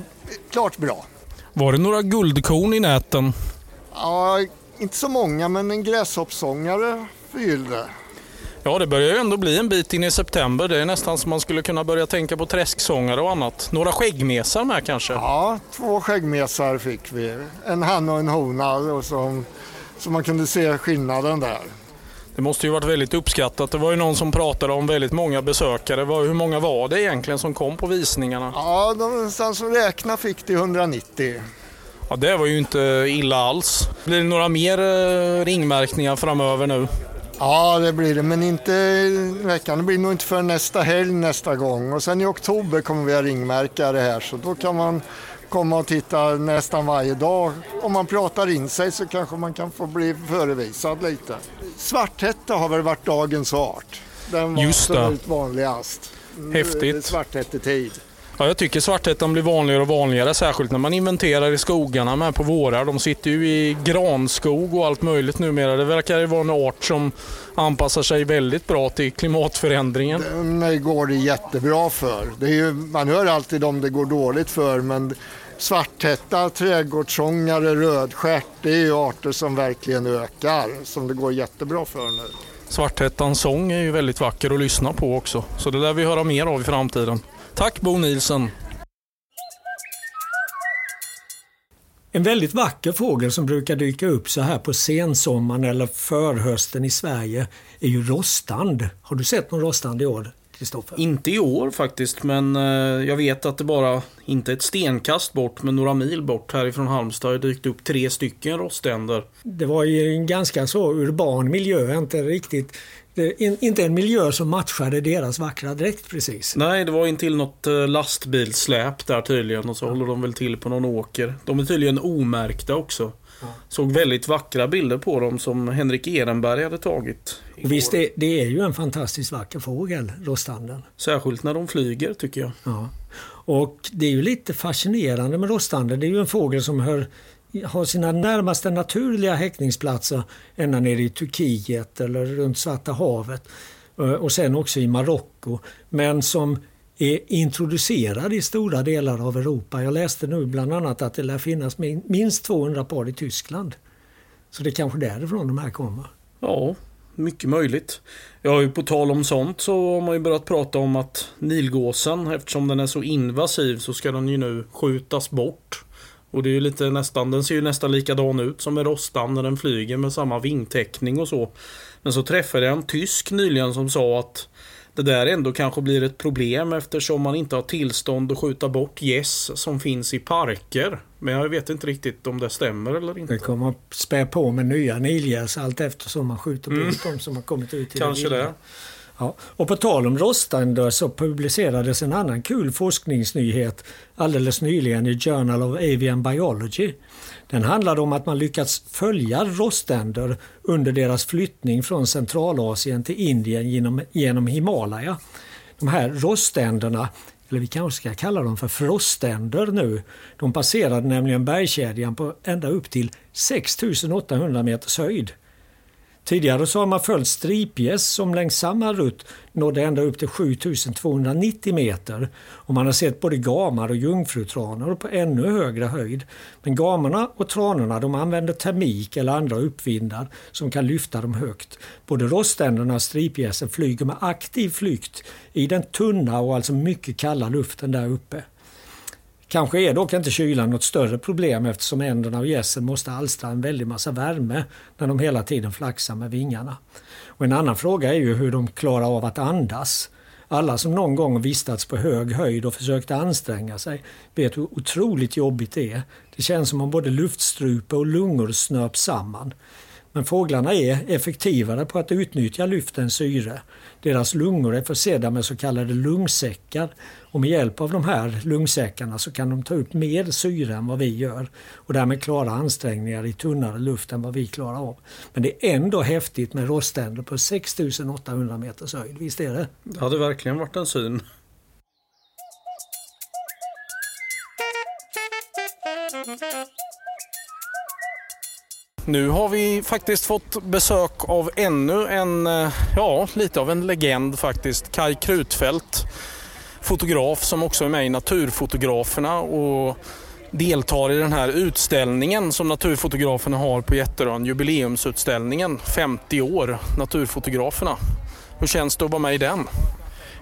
klart 0.50 0.76
bra. 0.78 1.04
Var 1.52 1.72
det 1.72 1.78
några 1.78 2.02
guldkorn 2.02 2.74
i 2.74 2.80
näten? 2.80 3.32
Ja, 3.94 4.38
inte 4.78 4.96
så 4.96 5.08
många, 5.08 5.48
men 5.48 5.70
en 5.70 5.84
gräshoppsångare 5.84 7.06
förgyllde. 7.30 7.84
Ja, 8.62 8.78
det 8.78 8.86
börjar 8.86 9.08
ju 9.12 9.18
ändå 9.18 9.36
bli 9.36 9.58
en 9.58 9.68
bit 9.68 9.92
in 9.92 10.04
i 10.04 10.10
september. 10.10 10.68
Det 10.68 10.78
är 10.78 10.84
nästan 10.84 11.18
som 11.18 11.30
man 11.30 11.40
skulle 11.40 11.62
kunna 11.62 11.84
börja 11.84 12.06
tänka 12.06 12.36
på 12.36 12.46
träsksångare 12.46 13.20
och 13.20 13.30
annat. 13.30 13.68
Några 13.72 13.92
skäggmesar 13.92 14.64
med 14.64 14.86
kanske? 14.86 15.12
Ja, 15.12 15.58
två 15.72 16.00
skäggmesar 16.00 16.78
fick 16.78 17.12
vi. 17.12 17.38
En 17.66 17.82
han 17.82 18.08
och 18.08 18.18
en 18.18 18.28
hona, 18.28 18.74
och 18.74 19.04
som, 19.04 19.46
så 19.98 20.10
man 20.10 20.24
kunde 20.24 20.46
se 20.46 20.78
skillnaden 20.78 21.40
där. 21.40 21.60
Det 22.36 22.42
måste 22.42 22.66
ju 22.66 22.72
varit 22.72 22.84
väldigt 22.84 23.14
uppskattat. 23.14 23.70
Det 23.70 23.78
var 23.78 23.90
ju 23.90 23.96
någon 23.96 24.16
som 24.16 24.32
pratade 24.32 24.72
om 24.72 24.86
väldigt 24.86 25.12
många 25.12 25.42
besökare. 25.42 26.04
Hur 26.04 26.34
många 26.34 26.60
var 26.60 26.88
det 26.88 27.02
egentligen 27.02 27.38
som 27.38 27.54
kom 27.54 27.76
på 27.76 27.86
visningarna? 27.86 28.52
Ja, 28.54 28.94
någonstans 28.98 29.58
som 29.58 29.74
räkna 29.74 30.16
fick 30.16 30.46
det 30.46 30.52
190. 30.52 31.40
Ja, 32.10 32.16
det 32.16 32.36
var 32.36 32.46
ju 32.46 32.58
inte 32.58 33.06
illa 33.08 33.36
alls. 33.36 33.88
Blir 34.04 34.16
det 34.16 34.24
några 34.24 34.48
mer 34.48 34.78
eh, 34.78 35.44
ringmärkningar 35.44 36.16
framöver 36.16 36.66
nu? 36.66 36.88
Ja, 37.38 37.78
det 37.78 37.92
blir 37.92 38.14
det, 38.14 38.22
men 38.22 38.42
inte 38.42 39.08
veckan. 39.42 39.78
Det 39.78 39.84
blir 39.84 39.98
nog 39.98 40.12
inte 40.12 40.24
för 40.24 40.42
nästa 40.42 40.80
helg 40.82 41.12
nästa 41.12 41.56
gång. 41.56 41.92
Och 41.92 42.02
sen 42.02 42.20
i 42.20 42.24
oktober 42.24 42.80
kommer 42.80 43.04
vi 43.04 43.14
att 43.14 43.24
ringmärka 43.24 43.92
det 43.92 44.00
här, 44.00 44.20
så 44.20 44.36
då 44.36 44.54
kan 44.54 44.76
man 44.76 45.02
komma 45.54 45.78
och 45.78 45.86
titta 45.86 46.34
nästan 46.34 46.86
varje 46.86 47.14
dag. 47.14 47.52
Om 47.82 47.92
man 47.92 48.06
pratar 48.06 48.50
in 48.50 48.68
sig 48.68 48.92
så 48.92 49.06
kanske 49.06 49.36
man 49.36 49.54
kan 49.54 49.70
få 49.70 49.86
bli 49.86 50.14
förevisad 50.28 51.02
lite. 51.02 51.34
Svarthätta 51.76 52.54
har 52.54 52.68
väl 52.68 52.82
varit 52.82 53.04
dagens 53.04 53.54
art. 53.54 54.00
Den 54.30 54.54
var 54.54 54.62
Just 54.62 54.88
det. 54.88 54.98
absolut 55.00 55.28
vanligast. 55.28 56.10
Häftigt. 56.52 57.04
Svarthättetid. 57.04 57.92
Ja, 58.38 58.46
jag 58.46 58.56
tycker 58.56 58.80
svarthättan 58.80 59.32
blir 59.32 59.42
vanligare 59.42 59.82
och 59.82 59.88
vanligare, 59.88 60.34
särskilt 60.34 60.70
när 60.70 60.78
man 60.78 60.94
inventerar 60.94 61.52
i 61.52 61.58
skogarna 61.58 62.16
med 62.16 62.34
på 62.34 62.42
vårar. 62.42 62.84
De 62.84 62.98
sitter 62.98 63.30
ju 63.30 63.48
i 63.48 63.76
granskog 63.84 64.74
och 64.74 64.86
allt 64.86 65.02
möjligt 65.02 65.38
numera. 65.38 65.76
Det 65.76 65.84
verkar 65.84 66.26
vara 66.26 66.40
en 66.40 66.50
art 66.50 66.84
som 66.84 67.12
anpassar 67.54 68.02
sig 68.02 68.24
väldigt 68.24 68.66
bra 68.66 68.90
till 68.90 69.12
klimatförändringen. 69.12 70.20
Den 70.60 70.82
går 70.82 71.06
det 71.06 71.14
jättebra 71.14 71.90
för. 71.90 72.26
Det 72.38 72.46
är 72.46 72.54
ju, 72.54 72.72
man 72.72 73.08
hör 73.08 73.26
alltid 73.26 73.64
om 73.64 73.80
det 73.80 73.90
går 73.90 74.06
dåligt 74.06 74.50
för, 74.50 74.80
men 74.80 75.14
svarthätta, 75.58 76.50
trädgårdssångare, 76.50 77.74
rödstjärt, 77.74 78.46
det 78.62 78.72
är 78.72 78.78
ju 78.78 78.92
arter 78.92 79.32
som 79.32 79.54
verkligen 79.54 80.06
ökar, 80.06 80.84
som 80.84 81.08
det 81.08 81.14
går 81.14 81.32
jättebra 81.32 81.84
för 81.84 82.10
nu. 82.10 82.22
Svarthättans 82.68 83.40
sång 83.40 83.72
är 83.72 83.82
ju 83.82 83.90
väldigt 83.90 84.20
vacker 84.20 84.54
att 84.54 84.60
lyssna 84.60 84.92
på 84.92 85.16
också, 85.16 85.44
så 85.58 85.70
det 85.70 85.78
lär 85.78 85.92
vi 85.92 86.04
höra 86.04 86.24
mer 86.24 86.46
av 86.46 86.60
i 86.60 86.64
framtiden. 86.64 87.20
Tack 87.54 87.80
Bo 87.80 87.98
Nielsen! 87.98 88.50
En 92.12 92.22
väldigt 92.22 92.54
vacker 92.54 92.92
fågel 92.92 93.32
som 93.32 93.46
brukar 93.46 93.76
dyka 93.76 94.06
upp 94.06 94.30
så 94.30 94.40
här 94.40 94.58
på 94.58 94.74
sensommaren 94.74 95.64
eller 95.64 95.86
förhösten 95.86 96.84
i 96.84 96.90
Sverige 96.90 97.46
är 97.80 97.88
ju 97.88 98.02
rostand. 98.06 98.88
Har 99.02 99.16
du 99.16 99.24
sett 99.24 99.50
någon 99.50 99.60
rostand 99.60 100.02
i 100.02 100.06
år? 100.06 100.32
Kristoffer? 100.58 101.00
Inte 101.00 101.30
i 101.30 101.38
år 101.38 101.70
faktiskt, 101.70 102.22
men 102.22 102.56
eh, 102.56 102.62
jag 103.08 103.16
vet 103.16 103.46
att 103.46 103.58
det 103.58 103.64
bara, 103.64 104.02
inte 104.24 104.52
ett 104.52 104.62
stenkast 104.62 105.32
bort, 105.32 105.62
men 105.62 105.76
några 105.76 105.94
mil 105.94 106.22
bort 106.22 106.52
härifrån 106.52 106.86
Halmstad 106.86 107.30
har 107.30 107.38
dykt 107.38 107.66
upp 107.66 107.84
tre 107.84 108.10
stycken 108.10 108.58
roständer. 108.58 109.24
Det 109.42 109.66
var 109.66 109.84
ju 109.84 110.14
en 110.14 110.26
ganska 110.26 110.66
så 110.66 110.92
urban 110.92 111.50
miljö, 111.50 111.98
inte 111.98 112.22
riktigt 112.22 112.72
inte 113.60 113.82
en 113.82 113.94
miljö 113.94 114.32
som 114.32 114.48
matchade 114.48 115.00
deras 115.00 115.38
vackra 115.38 115.74
dräkt 115.74 116.10
precis. 116.10 116.56
Nej, 116.56 116.84
det 116.84 116.90
var 116.90 117.06
in 117.06 117.16
till 117.16 117.36
något 117.36 117.66
eh, 117.66 117.88
lastbilsläp 117.88 119.06
där 119.06 119.22
tydligen 119.22 119.68
och 119.68 119.76
så 119.76 119.84
ja. 119.84 119.88
håller 119.88 120.06
de 120.06 120.22
väl 120.22 120.32
till 120.32 120.56
på 120.56 120.68
någon 120.68 120.84
åker. 120.84 121.34
De 121.44 121.58
är 121.58 121.64
tydligen 121.64 121.98
omärkta 121.98 122.74
också. 122.76 123.12
Ja. 123.40 123.46
Såg 123.68 123.92
väldigt 123.92 124.28
vackra 124.28 124.68
bilder 124.68 124.98
på 124.98 125.20
dem 125.20 125.38
som 125.38 125.68
Henrik 125.68 126.06
Ehrenberg 126.06 126.62
hade 126.62 126.78
tagit. 126.78 127.42
Och 127.64 127.72
visst, 127.72 127.92
det, 127.92 128.10
det, 128.16 128.40
är 128.40 128.46
ju 128.46 128.60
en 128.60 128.74
fantastiskt 128.74 129.32
vacker 129.32 129.58
fågel, 129.58 130.12
rostanden. 130.22 130.82
Särskilt 130.96 131.42
när 131.42 131.54
de 131.54 131.68
flyger 131.68 132.14
tycker 132.14 132.40
jag. 132.40 132.50
Ja. 132.64 132.88
Och 133.46 133.90
det 133.92 134.06
är 134.06 134.10
ju 134.10 134.22
lite 134.22 134.54
fascinerande 134.54 135.38
med 135.38 135.48
rostanden. 135.48 136.00
Det 136.00 136.06
är 136.06 136.10
ju 136.10 136.20
en 136.20 136.26
fågel 136.26 136.62
som 136.62 136.80
hör 136.80 137.06
har 137.64 137.84
sina 137.84 138.12
närmaste 138.12 138.70
naturliga 138.70 139.34
häckningsplatser 139.34 140.22
ända 140.56 140.80
nere 140.80 141.02
i 141.02 141.08
Turkiet 141.08 142.00
eller 142.00 142.26
runt 142.26 142.58
Svarta 142.58 142.92
havet 142.92 143.48
eh, 143.98 144.12
och 144.12 144.32
sen 144.32 144.54
också 144.54 144.80
i 144.80 144.88
Marocko. 144.88 145.58
Men 145.88 146.22
som 146.22 146.58
är 146.98 147.20
introducerad 147.26 148.32
i 148.32 148.42
stora 148.42 148.82
delar 148.82 149.26
av 149.28 149.36
Europa. 149.36 149.82
Jag 149.82 149.94
läste 149.94 150.26
nu 150.26 150.46
bland 150.46 150.72
annat 150.72 151.02
att 151.02 151.14
det 151.14 151.22
lär 151.22 151.38
finnas 151.38 151.78
minst 151.78 152.44
200 152.44 152.84
par 152.84 153.08
i 153.08 153.12
Tyskland. 153.12 153.74
Så 154.50 154.62
det 154.62 154.70
är 154.70 154.74
kanske 154.74 154.98
därifrån 154.98 155.46
de 155.46 155.58
här 155.58 155.70
kommer. 155.70 156.06
Ja, 156.40 156.74
mycket 157.14 157.50
möjligt. 157.50 158.00
Ja, 158.42 158.62
ju 158.62 158.70
på 158.70 158.82
tal 158.82 159.10
om 159.10 159.24
sånt 159.24 159.60
så 159.60 159.94
har 159.94 160.00
man 160.00 160.14
ju 160.14 160.20
börjat 160.20 160.44
prata 160.44 160.78
om 160.78 160.96
att 160.96 161.28
nilgåsen, 161.38 162.26
eftersom 162.26 162.68
den 162.68 162.80
är 162.80 162.86
så 162.86 163.02
invasiv 163.02 163.78
så 163.78 163.94
ska 163.94 164.12
den 164.12 164.28
ju 164.28 164.36
nu 164.36 164.64
skjutas 164.72 165.30
bort. 165.30 165.84
Och 166.30 166.42
det 166.42 166.48
är 166.48 166.54
ju 166.54 166.60
lite 166.60 166.90
nästan, 166.90 167.30
den 167.30 167.44
ser 167.44 167.54
ju 167.54 167.60
nästan 167.60 167.92
likadan 167.92 168.40
ut 168.40 168.60
som 168.60 168.78
en 168.78 168.84
rostan 168.84 169.34
när 169.34 169.42
den 169.42 169.56
flyger 169.56 169.96
med 169.96 170.12
samma 170.12 170.38
vingtäckning 170.38 171.20
och 171.20 171.28
så. 171.28 171.52
Men 172.02 172.12
så 172.12 172.22
träffade 172.22 172.66
jag 172.66 172.76
en 172.76 172.82
tysk 172.82 173.30
nyligen 173.30 173.74
som 173.74 173.90
sa 173.90 174.20
att 174.20 174.48
det 174.94 175.02
där 175.02 175.26
ändå 175.26 175.52
kanske 175.52 175.82
blir 175.82 176.02
ett 176.02 176.18
problem 176.18 176.72
eftersom 176.72 177.22
man 177.22 177.34
inte 177.34 177.56
har 177.56 177.62
tillstånd 177.62 178.32
att 178.32 178.38
skjuta 178.38 178.68
bort 178.68 179.02
gäss 179.02 179.50
som 179.54 179.80
finns 179.80 180.14
i 180.14 180.18
parker. 180.18 181.00
Men 181.18 181.34
jag 181.34 181.48
vet 181.48 181.70
inte 181.70 181.86
riktigt 181.86 182.26
om 182.26 182.40
det 182.40 182.50
stämmer 182.50 182.94
eller 182.94 183.18
inte. 183.18 183.32
Det 183.32 183.38
kommer 183.38 183.68
att 183.68 183.80
spä 183.90 184.26
på 184.26 184.52
med 184.52 184.66
nya 184.66 184.98
nilgäss 184.98 185.58
allt 185.58 185.80
eftersom 185.80 186.26
man 186.26 186.38
skjuter 186.38 186.70
bort 186.70 186.80
mm. 186.80 186.94
de 187.02 187.18
som 187.18 187.36
har 187.36 187.42
kommit 187.42 187.74
ut 187.74 187.96
i 187.96 187.98
Kanske 187.98 188.28
det. 188.28 188.36
det. 188.36 188.54
Ja. 189.18 189.34
Och 189.40 189.68
på 189.68 189.76
tal 189.76 190.06
om 190.06 190.18
rostande 190.18 190.90
så 190.90 191.08
publicerades 191.08 192.02
en 192.02 192.12
annan 192.12 192.42
kul 192.42 192.72
forskningsnyhet 192.72 193.84
alldeles 194.14 194.60
nyligen 194.60 195.06
i 195.06 195.18
Journal 195.18 195.62
of 195.62 195.76
Avian 195.76 196.22
Biology. 196.22 196.94
Den 197.50 197.62
handlade 197.62 198.00
om 198.00 198.12
att 198.12 198.26
man 198.26 198.38
lyckats 198.38 198.82
följa 198.90 199.44
roständer 199.44 200.36
under 200.62 200.92
deras 200.92 201.24
flyttning 201.24 201.82
från 201.82 202.06
Centralasien 202.06 203.04
till 203.04 203.14
Indien 203.14 203.70
genom, 203.70 204.00
genom 204.12 204.46
Himalaya. 204.46 205.16
De 205.78 205.88
här 205.88 206.08
roständerna, 206.08 207.08
eller 207.48 207.60
vi 207.60 207.66
kanske 207.66 208.00
ska 208.00 208.14
kalla 208.14 208.42
dem 208.42 208.56
för 208.56 208.68
froständer 208.68 209.66
nu, 209.66 210.02
de 210.36 210.52
passerade 210.52 211.08
nämligen 211.08 211.44
bergskedjan 211.44 212.14
på 212.14 212.34
ända 212.44 212.68
upp 212.68 212.90
till 212.90 213.10
6800 213.32 214.62
meters 214.62 214.98
höjd. 214.98 215.32
Tidigare 216.24 216.66
så 216.66 216.78
har 216.78 216.86
man 216.86 217.00
följt 217.00 217.28
stripgäss 217.28 218.06
som 218.06 218.34
längs 218.34 218.56
samma 218.56 218.92
rutt 218.92 219.26
nådde 219.52 219.82
ända 219.82 220.02
upp 220.02 220.18
till 220.18 220.28
7290 220.28 221.74
meter. 221.74 222.28
Och 222.36 222.74
man 222.74 222.86
har 222.86 222.92
sett 222.92 223.20
både 223.20 223.36
gamar 223.36 223.88
och 223.88 223.96
jungfrutranor 223.96 224.94
på 224.94 225.08
ännu 225.08 225.50
högre 225.50 225.84
höjd. 225.84 226.24
Men 226.62 226.74
gamarna 226.74 227.30
och 227.36 227.48
tranorna 227.48 228.00
de 228.00 228.14
använder 228.14 228.52
termik 228.52 229.16
eller 229.16 229.32
andra 229.32 229.56
uppvindar 229.56 230.28
som 230.52 230.70
kan 230.70 230.86
lyfta 230.86 231.20
dem 231.20 231.34
högt. 231.34 231.78
Både 232.06 232.24
roständerna 232.24 232.94
och 232.94 233.02
stripgässen 233.02 233.68
flyger 233.68 234.04
med 234.04 234.16
aktiv 234.20 234.68
flykt 234.68 235.24
i 235.52 235.66
den 235.66 235.82
tunna 235.82 236.40
och 236.40 236.54
alltså 236.54 236.72
mycket 236.72 237.16
kalla 237.16 237.48
luften 237.48 237.92
där 237.92 238.06
uppe. 238.06 238.42
Kanske 239.48 239.80
är 239.80 239.94
dock 239.94 240.12
inte 240.12 240.30
kylan 240.30 240.70
något 240.70 240.82
större 240.82 241.18
problem 241.18 241.66
eftersom 241.66 242.00
änderna 242.00 242.38
och 242.38 242.46
gässen 242.46 242.84
måste 242.84 243.12
alstra 243.12 243.50
en 243.50 243.60
väldig 243.60 243.86
massa 243.86 244.10
värme 244.10 244.64
när 244.98 245.06
de 245.06 245.18
hela 245.18 245.42
tiden 245.42 245.72
flaxar 245.72 246.14
med 246.14 246.30
vingarna. 246.30 246.76
Och 247.26 247.44
en 247.44 247.52
annan 247.52 247.76
fråga 247.76 248.14
är 248.14 248.18
ju 248.18 248.34
hur 248.34 248.52
de 248.52 248.66
klarar 248.66 249.16
av 249.16 249.24
att 249.24 249.38
andas. 249.38 250.10
Alla 250.48 250.78
som 250.78 250.94
någon 250.94 251.14
gång 251.14 251.40
vistats 251.40 251.84
på 251.84 251.96
hög 251.96 252.32
höjd 252.32 252.64
och 252.64 252.74
försökt 252.74 253.10
anstränga 253.10 253.78
sig 253.78 254.02
vet 254.34 254.56
hur 254.56 254.62
otroligt 254.62 255.36
jobbigt 255.36 255.72
det 255.72 255.92
är. 255.92 256.02
Det 256.36 256.42
känns 256.42 256.68
som 256.68 256.80
om 256.80 256.90
både 256.90 257.10
luftstrupe 257.10 257.96
och 257.96 258.06
lungor 258.06 258.52
snöps 258.52 259.00
samman. 259.00 259.54
Men 260.16 260.24
fåglarna 260.24 260.74
är 260.74 261.04
effektivare 261.08 261.86
på 261.86 261.98
att 261.98 262.12
utnyttja 262.12 262.66
luftens 262.66 263.14
syre. 263.14 263.60
Deras 264.02 264.34
lungor 264.34 264.74
är 264.76 264.82
försedda 264.82 265.30
med 265.30 265.44
så 265.44 265.56
kallade 265.56 265.94
lungsäckar 265.94 266.94
och 267.32 267.40
med 267.40 267.50
hjälp 267.50 267.80
av 267.80 267.90
de 267.90 268.04
här 268.04 268.40
lungsäckarna 268.44 269.18
så 269.18 269.32
kan 269.32 269.50
de 269.50 269.62
ta 269.62 269.74
upp 269.74 269.92
mer 269.92 270.24
syre 270.24 270.74
än 270.74 270.86
vad 270.86 270.98
vi 270.98 271.16
gör 271.16 271.50
och 271.74 271.92
därmed 271.92 272.22
klara 272.22 272.50
ansträngningar 272.50 273.26
i 273.26 273.32
tunnare 273.32 273.78
luft 273.78 274.12
än 274.12 274.22
vad 274.22 274.34
vi 274.34 274.46
klarar 274.46 274.78
av. 274.78 274.96
Men 275.32 275.42
det 275.42 275.70
är 275.70 275.74
ändå 275.74 276.02
häftigt 276.02 276.54
med 276.54 276.68
roständer 276.68 277.22
på 277.22 277.38
6800 277.38 278.58
meters 278.58 278.94
höjd, 278.94 279.18
visst 279.18 279.40
är 279.40 279.54
det? 279.54 279.68
Det 279.82 280.00
hade 280.00 280.18
verkligen 280.18 280.58
varit 280.58 280.76
en 280.76 280.86
syn. 280.86 281.22
Nu 289.06 289.28
har 289.28 289.48
vi 289.48 289.82
faktiskt 289.82 290.26
fått 290.26 290.62
besök 290.62 291.28
av 291.28 291.50
ännu 291.56 292.06
en, 292.06 292.46
eh, 292.46 292.68
ja, 292.96 293.28
lite 293.34 293.60
av 293.60 293.70
en 293.70 293.86
legend 293.86 294.38
faktiskt. 294.38 294.92
Kai 294.92 295.14
Krutfeldt, 295.14 296.04
fotograf 296.80 297.44
som 297.44 297.62
också 297.62 297.84
är 297.84 297.88
med 297.88 298.06
i 298.06 298.08
Naturfotograferna 298.08 299.38
och 299.38 299.98
deltar 300.50 301.12
i 301.12 301.18
den 301.18 301.32
här 301.32 301.48
utställningen 301.48 302.52
som 302.52 302.68
Naturfotograferna 302.68 303.56
har 303.56 303.80
på 303.80 303.94
Jätterön, 303.94 304.44
jubileumsutställningen 304.44 305.78
50 305.78 306.40
år, 306.40 306.78
Naturfotograferna. 306.98 307.96
Hur 308.58 308.66
känns 308.66 308.96
det 308.96 309.04
att 309.04 309.10
vara 309.10 309.22
med 309.22 309.34
i 309.34 309.38
den? 309.38 309.68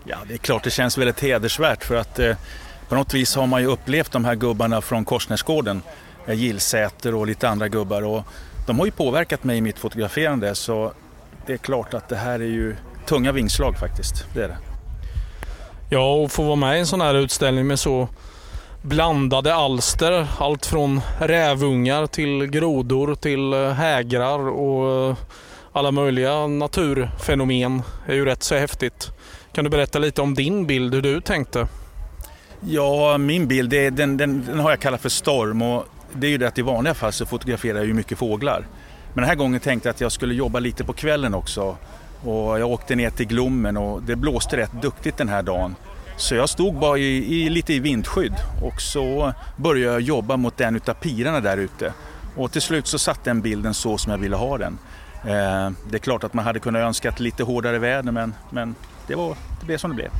Ja, 0.04 0.16
det 0.28 0.34
är 0.34 0.38
klart 0.38 0.64
det 0.64 0.70
känns 0.70 0.98
väldigt 0.98 1.20
hedersvärt 1.20 1.84
för 1.84 1.94
att 1.94 2.18
eh, 2.18 2.36
på 2.88 2.94
något 2.94 3.14
vis 3.14 3.36
har 3.36 3.46
man 3.46 3.60
ju 3.60 3.66
upplevt 3.66 4.12
de 4.12 4.24
här 4.24 4.34
gubbarna 4.34 4.80
från 4.80 5.04
Korsnäsgården, 5.04 5.82
eh, 6.26 6.34
Gillsäter 6.34 7.14
och 7.14 7.26
lite 7.26 7.48
andra 7.48 7.68
gubbar 7.68 8.02
och 8.02 8.24
de 8.66 8.78
har 8.78 8.86
ju 8.86 8.92
påverkat 8.92 9.44
mig 9.44 9.58
i 9.58 9.60
mitt 9.60 9.78
fotograferande 9.78 10.54
så 10.54 10.92
det 11.46 11.52
är 11.52 11.56
klart 11.56 11.94
att 11.94 12.08
det 12.08 12.16
här 12.16 12.40
är 12.40 12.44
ju 12.44 12.76
tunga 13.06 13.32
vingslag 13.32 13.78
faktiskt. 13.78 14.26
Det 14.34 14.42
är 14.42 14.48
det. 14.48 14.58
Ja, 15.90 16.14
och 16.14 16.32
få 16.32 16.42
vara 16.42 16.56
med 16.56 16.76
i 16.76 16.80
en 16.80 16.86
sån 16.86 17.00
här 17.00 17.14
utställning 17.14 17.66
med 17.66 17.78
så 17.78 18.08
blandade 18.82 19.54
alster. 19.54 20.26
Allt 20.38 20.66
från 20.66 21.00
rävungar 21.20 22.06
till 22.06 22.46
grodor 22.46 23.14
till 23.14 23.52
eh, 23.52 23.70
hägrar 23.70 24.48
och 24.48 25.08
eh, 25.10 25.16
alla 25.72 25.90
möjliga 25.90 26.46
naturfenomen. 26.46 27.82
Är 28.06 28.14
ju 28.14 28.24
rätt 28.24 28.42
så 28.42 28.54
häftigt. 28.54 29.10
Kan 29.52 29.64
du 29.64 29.70
berätta 29.70 29.98
lite 29.98 30.22
om 30.22 30.34
din 30.34 30.66
bild, 30.66 30.94
hur 30.94 31.02
du 31.02 31.20
tänkte? 31.20 31.66
Ja, 32.60 33.18
min 33.18 33.48
bild 33.48 33.70
den, 33.70 34.16
den, 34.16 34.16
den 34.46 34.58
har 34.58 34.70
jag 34.70 34.80
kallat 34.80 35.00
för 35.00 35.08
storm 35.08 35.62
och 35.62 35.84
det 36.14 36.26
är 36.26 36.30
ju 36.30 36.38
det 36.38 36.48
att 36.48 36.58
i 36.58 36.62
vanliga 36.62 36.94
fall 36.94 37.12
så 37.12 37.26
fotograferar 37.26 37.78
jag 37.78 37.86
ju 37.86 37.94
mycket 37.94 38.18
fåglar. 38.18 38.66
Men 39.14 39.22
den 39.22 39.28
här 39.28 39.34
gången 39.34 39.60
tänkte 39.60 39.88
jag 39.88 39.94
att 39.94 40.00
jag 40.00 40.12
skulle 40.12 40.34
jobba 40.34 40.58
lite 40.58 40.84
på 40.84 40.92
kvällen 40.92 41.34
också. 41.34 41.76
Och 42.24 42.60
jag 42.60 42.70
åkte 42.70 42.94
ner 42.94 43.10
till 43.10 43.26
Glommen 43.26 43.76
och 43.76 44.02
det 44.02 44.16
blåste 44.16 44.56
rätt 44.56 44.82
duktigt 44.82 45.16
den 45.16 45.28
här 45.28 45.42
dagen. 45.42 45.74
Så 46.16 46.34
jag 46.34 46.48
stod 46.48 46.74
bara 46.74 46.98
i, 46.98 47.42
i, 47.42 47.50
lite 47.50 47.74
i 47.74 47.78
vindskydd 47.78 48.34
och 48.62 48.80
så 48.80 49.32
började 49.56 49.92
jag 49.92 50.00
jobba 50.00 50.36
mot 50.36 50.60
en 50.60 50.76
utav 50.76 50.94
pirarna 50.94 51.40
där 51.40 51.56
ute. 51.56 51.92
Och 52.36 52.52
till 52.52 52.62
slut 52.62 52.86
så 52.86 52.98
satt 52.98 53.24
den 53.24 53.40
bilden 53.40 53.74
så 53.74 53.98
som 53.98 54.12
jag 54.12 54.18
ville 54.18 54.36
ha 54.36 54.58
den. 54.58 54.78
Eh, 55.24 55.70
det 55.90 55.94
är 55.94 55.98
klart 55.98 56.24
att 56.24 56.34
man 56.34 56.44
hade 56.44 56.58
kunnat 56.58 56.80
önska 56.80 57.14
lite 57.18 57.42
hårdare 57.42 57.78
väder 57.78 58.12
men, 58.12 58.34
men 58.50 58.74
det, 59.06 59.14
var, 59.14 59.36
det 59.60 59.66
blev 59.66 59.78
som 59.78 59.90
det 59.90 59.96
blev. 59.96 60.10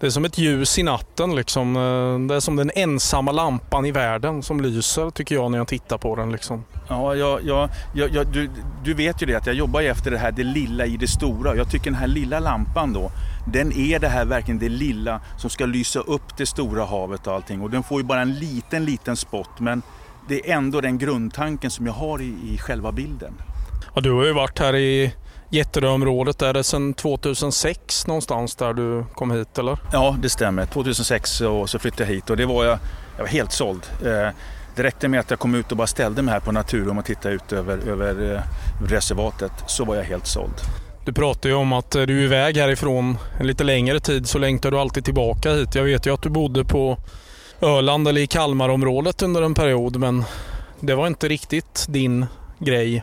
Det 0.00 0.06
är 0.06 0.10
som 0.10 0.24
ett 0.24 0.38
ljus 0.38 0.78
i 0.78 0.82
natten. 0.82 1.36
Liksom. 1.36 1.76
Eh, 1.76 2.28
det 2.28 2.34
är 2.34 2.40
som 2.40 2.56
den 2.56 2.70
ensamma 2.74 3.32
lampan 3.32 3.86
i 3.86 3.90
världen 3.90 4.42
som 4.42 4.60
lyser 4.60 5.10
tycker 5.10 5.34
jag 5.34 5.50
när 5.50 5.58
jag 5.58 5.68
tittar 5.68 5.98
på 5.98 6.16
den. 6.16 6.32
Liksom. 6.32 6.64
Ja, 6.88 7.14
ja, 7.14 7.38
ja, 7.42 7.68
ja, 7.94 8.24
du, 8.24 8.50
du 8.84 8.94
vet 8.94 9.22
ju 9.22 9.26
det 9.26 9.34
att 9.34 9.46
jag 9.46 9.54
jobbar 9.54 9.82
efter 9.82 10.10
det 10.10 10.18
här 10.18 10.32
det 10.32 10.44
lilla 10.44 10.86
i 10.86 10.96
det 10.96 11.08
stora. 11.08 11.56
Jag 11.56 11.70
tycker 11.70 11.84
den 11.84 12.00
här 12.00 12.06
lilla 12.06 12.40
lampan 12.40 12.92
då, 12.92 13.10
den 13.52 13.72
är 13.72 13.98
det 13.98 14.08
här 14.08 14.24
verkligen 14.24 14.58
det 14.58 14.68
lilla 14.68 15.20
som 15.38 15.50
ska 15.50 15.66
lysa 15.66 16.00
upp 16.00 16.36
det 16.36 16.46
stora 16.46 16.84
havet 16.84 17.26
och 17.26 17.32
allting. 17.32 17.62
Och 17.62 17.70
den 17.70 17.82
får 17.82 18.00
ju 18.00 18.06
bara 18.06 18.20
en 18.20 18.34
liten, 18.34 18.84
liten 18.84 19.16
spot 19.16 19.50
men 19.58 19.82
det 20.28 20.50
är 20.50 20.56
ändå 20.56 20.80
den 20.80 20.98
grundtanken 20.98 21.70
som 21.70 21.86
jag 21.86 21.92
har 21.92 22.22
i, 22.22 22.34
i 22.54 22.58
själva 22.58 22.92
bilden. 22.92 23.32
Ja, 23.94 24.00
du 24.00 24.12
har 24.12 24.24
ju 24.24 24.32
varit 24.32 24.58
här 24.58 24.76
i 24.76 25.12
Jätteröområdet. 25.50 26.42
Är 26.42 26.52
det 26.52 26.64
sedan 26.64 26.94
2006 26.94 28.06
någonstans 28.06 28.56
där 28.56 28.74
du 28.74 29.04
kom 29.14 29.30
hit 29.30 29.58
eller? 29.58 29.78
Ja, 29.92 30.16
det 30.22 30.28
stämmer. 30.28 30.66
2006 30.66 31.30
så, 31.30 31.66
så 31.66 31.78
flyttade 31.78 32.02
jag 32.02 32.14
hit 32.14 32.30
och 32.30 32.36
det 32.36 32.46
var 32.46 32.64
jag, 32.64 32.78
jag 33.16 33.24
var 33.24 33.28
helt 33.28 33.52
såld. 33.52 33.82
Eh, 34.04 34.28
det 34.76 34.82
räckte 34.82 35.08
med 35.08 35.20
att 35.20 35.30
jag 35.30 35.38
kom 35.38 35.54
ut 35.54 35.70
och 35.70 35.76
bara 35.76 35.86
ställde 35.86 36.22
mig 36.22 36.32
här 36.32 36.40
på 36.40 36.52
Naturum 36.52 36.98
och 36.98 37.04
tittade 37.04 37.34
ut 37.34 37.52
över, 37.52 37.78
över 37.88 38.34
eh, 38.34 38.40
reservatet 38.90 39.52
så 39.66 39.84
var 39.84 39.96
jag 39.96 40.04
helt 40.04 40.26
såld. 40.26 40.54
Du 41.04 41.12
pratar 41.12 41.48
ju 41.48 41.54
om 41.54 41.72
att 41.72 41.90
du 41.90 42.02
är 42.02 42.10
iväg 42.10 42.56
härifrån 42.56 43.18
en 43.40 43.46
lite 43.46 43.64
längre 43.64 44.00
tid 44.00 44.28
så 44.28 44.38
längtar 44.38 44.70
du 44.70 44.78
alltid 44.78 45.04
tillbaka 45.04 45.52
hit. 45.52 45.74
Jag 45.74 45.84
vet 45.84 46.06
ju 46.06 46.14
att 46.14 46.22
du 46.22 46.28
bodde 46.28 46.64
på 46.64 46.98
Öland 47.60 48.08
eller 48.08 48.20
i 48.20 48.26
Kalmarområdet 48.26 49.22
under 49.22 49.42
en 49.42 49.54
period 49.54 49.96
men 49.96 50.24
det 50.80 50.94
var 50.94 51.06
inte 51.06 51.28
riktigt 51.28 51.86
din 51.88 52.26
grej. 52.58 53.02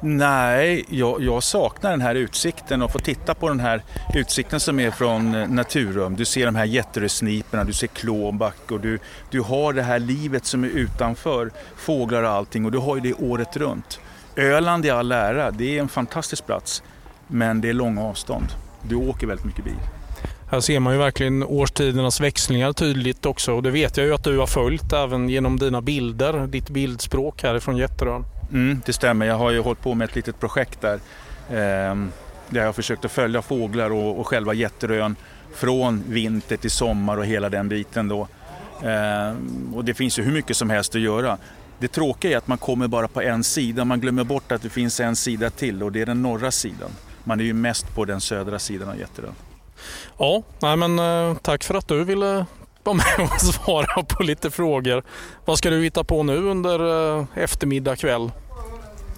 Nej, 0.00 0.84
jag, 0.88 1.22
jag, 1.22 1.42
saknar 1.42 1.90
den 1.90 2.00
här 2.00 2.14
utsikten 2.14 2.82
och 2.82 2.92
få 2.92 2.98
titta 2.98 3.34
på 3.34 3.48
den 3.48 3.60
här 3.60 3.82
utsikten 4.14 4.60
som 4.60 4.80
är 4.80 4.90
från 4.90 5.32
Naturrum. 5.54 5.84
Naturum. 5.84 6.16
Du 6.16 6.24
ser 6.24 6.46
de 6.46 6.54
här 6.54 6.64
jätteresniporna, 6.64 7.64
du 7.64 7.72
ser 7.72 7.86
klåback 7.86 8.70
och 8.70 8.80
du, 8.80 8.98
du 9.30 9.40
har 9.40 9.72
det 9.72 9.82
här 9.82 9.98
livet 9.98 10.46
som 10.46 10.64
är 10.64 10.68
utanför 10.68 11.50
fåglar 11.76 12.22
och 12.22 12.30
allting 12.30 12.64
och 12.64 12.72
du 12.72 12.78
har 12.78 12.96
ju 12.96 13.00
det 13.00 13.14
året 13.14 13.56
runt. 13.56 14.00
Öland 14.36 14.86
i 14.86 14.90
all 14.90 15.12
ära, 15.12 15.50
det 15.50 15.76
är 15.76 15.80
en 15.80 15.88
fantastisk 15.88 16.46
plats 16.46 16.82
men 17.26 17.60
det 17.60 17.68
är 17.68 17.72
långa 17.72 18.02
avstånd. 18.02 18.46
Du 18.82 18.94
åker 18.94 19.26
väldigt 19.26 19.46
mycket 19.46 19.64
bil. 19.64 19.80
Här 20.50 20.60
ser 20.60 20.80
man 20.80 20.92
ju 20.92 20.98
verkligen 20.98 21.42
årstidernas 21.42 22.20
växlingar 22.20 22.72
tydligt 22.72 23.26
också 23.26 23.52
och 23.52 23.62
det 23.62 23.70
vet 23.70 23.96
jag 23.96 24.06
ju 24.06 24.14
att 24.14 24.24
du 24.24 24.38
har 24.38 24.46
följt 24.46 24.92
även 24.92 25.28
genom 25.28 25.58
dina 25.58 25.82
bilder, 25.82 26.46
ditt 26.46 26.70
bildspråk 26.70 27.42
härifrån 27.42 27.76
Jätterön. 27.76 28.24
Mm, 28.52 28.80
det 28.86 28.92
stämmer, 28.92 29.26
jag 29.26 29.38
har 29.38 29.50
ju 29.50 29.60
hållit 29.60 29.80
på 29.80 29.94
med 29.94 30.08
ett 30.08 30.16
litet 30.16 30.40
projekt 30.40 30.80
där. 30.80 31.00
Eh, 31.48 31.96
där 32.48 32.60
jag 32.60 32.66
har 32.66 32.72
försökt 32.72 33.04
att 33.04 33.12
följa 33.12 33.42
fåglar 33.42 33.90
och, 33.90 34.20
och 34.20 34.26
själva 34.26 34.54
Jätterön 34.54 35.16
från 35.54 36.02
vinter 36.08 36.56
till 36.56 36.70
sommar 36.70 37.16
och 37.16 37.26
hela 37.26 37.48
den 37.48 37.68
biten 37.68 38.08
då. 38.08 38.28
Eh, 38.82 39.34
och 39.74 39.84
det 39.84 39.94
finns 39.94 40.18
ju 40.18 40.22
hur 40.22 40.32
mycket 40.32 40.56
som 40.56 40.70
helst 40.70 40.94
att 40.94 41.00
göra. 41.00 41.38
Det 41.78 41.88
tråkiga 41.88 42.32
är 42.32 42.36
att 42.36 42.46
man 42.46 42.58
kommer 42.58 42.88
bara 42.88 43.08
på 43.08 43.20
en 43.20 43.44
sida. 43.44 43.84
Man 43.84 44.00
glömmer 44.00 44.24
bort 44.24 44.52
att 44.52 44.62
det 44.62 44.70
finns 44.70 45.00
en 45.00 45.16
sida 45.16 45.50
till 45.50 45.82
och 45.82 45.92
det 45.92 46.00
är 46.00 46.06
den 46.06 46.22
norra 46.22 46.50
sidan. 46.50 46.90
Man 47.24 47.40
är 47.40 47.44
ju 47.44 47.52
mest 47.52 47.94
på 47.94 48.04
den 48.04 48.20
södra 48.20 48.58
sidan 48.58 48.88
av 48.88 48.98
Jätterön. 48.98 49.34
Ja, 50.18 50.42
nej 50.62 50.76
men, 50.76 50.98
eh, 50.98 51.36
tack 51.42 51.64
för 51.64 51.74
att 51.74 51.88
du 51.88 52.04
ville 52.04 52.46
vara 52.84 52.96
med 52.96 53.30
och 53.32 53.40
svara 53.40 54.02
på 54.02 54.22
lite 54.22 54.50
frågor. 54.50 55.02
Vad 55.44 55.58
ska 55.58 55.70
du 55.70 55.82
hitta 55.82 56.04
på 56.04 56.22
nu 56.22 56.36
under 56.36 57.18
eh, 57.18 57.26
eftermiddag 57.34 57.96
kväll? 57.96 58.32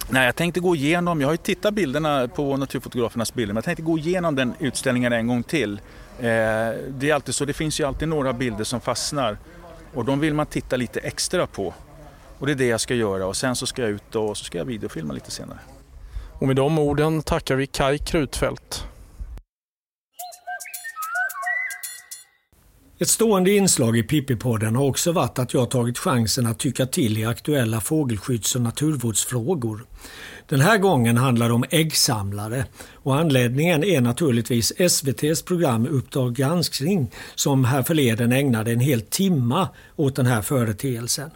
Nej, 0.09 0.25
jag 0.25 0.35
tänkte 0.35 0.59
gå 0.59 0.75
igenom, 0.75 1.21
jag 1.21 1.27
har 1.27 1.33
ju 1.33 1.37
tittat 1.37 1.73
bilderna 1.73 2.27
på 2.27 2.57
naturfotografernas 2.57 3.33
bilder, 3.33 3.53
men 3.53 3.57
jag 3.57 3.65
tänkte 3.65 3.83
gå 3.83 3.97
igenom 3.97 4.35
den 4.35 4.53
utställningen 4.59 5.13
en 5.13 5.27
gång 5.27 5.43
till. 5.43 5.73
Eh, 6.19 6.25
det 6.89 7.09
är 7.09 7.13
alltid 7.13 7.35
så, 7.35 7.45
det 7.45 7.53
finns 7.53 7.79
ju 7.79 7.83
alltid 7.83 8.07
några 8.07 8.33
bilder 8.33 8.63
som 8.63 8.81
fastnar 8.81 9.37
och 9.93 10.05
de 10.05 10.19
vill 10.19 10.33
man 10.33 10.45
titta 10.45 10.75
lite 10.75 10.99
extra 10.99 11.47
på. 11.47 11.73
Och 12.39 12.45
det 12.45 12.51
är 12.51 12.55
det 12.55 12.67
jag 12.67 12.81
ska 12.81 12.95
göra 12.95 13.27
och 13.27 13.35
sen 13.35 13.55
så 13.55 13.65
ska 13.65 13.81
jag 13.81 13.91
ut 13.91 14.15
och 14.15 14.37
så 14.37 14.43
ska 14.45 14.57
jag 14.57 14.65
videofilma 14.65 15.13
lite 15.13 15.31
senare. 15.31 15.59
Och 16.39 16.47
med 16.47 16.55
de 16.55 16.79
orden 16.79 17.21
tackar 17.21 17.55
vi 17.55 17.67
Kai 17.67 17.97
Krutfält. 17.97 18.87
Ett 22.99 23.09
stående 23.09 23.51
inslag 23.51 23.97
i 23.97 24.03
Pippi-podden 24.03 24.75
har 24.75 24.83
också 24.83 25.11
varit 25.11 25.39
att 25.39 25.53
jag 25.53 25.71
tagit 25.71 25.97
chansen 25.97 26.45
att 26.45 26.59
tycka 26.59 26.85
till 26.85 27.17
i 27.17 27.25
aktuella 27.25 27.81
fågelskydds 27.81 28.55
och 28.55 28.61
naturvårdsfrågor. 28.61 29.85
Den 30.47 30.59
här 30.59 30.77
gången 30.77 31.17
handlar 31.17 31.47
det 31.47 31.53
om 31.53 31.65
äggsamlare 31.69 32.65
och 32.93 33.15
anledningen 33.15 33.83
är 33.83 34.01
naturligtvis 34.01 34.73
SVTs 34.77 35.41
program 35.41 35.87
Uppdrag 35.87 36.35
granskning 36.35 37.11
som 37.35 37.65
här 37.65 37.83
förleden 37.83 38.31
ägnade 38.31 38.71
en 38.71 38.79
hel 38.79 39.01
timma 39.01 39.69
åt 39.95 40.15
den 40.15 40.25
här 40.25 40.41
företeelsen. 40.41 41.29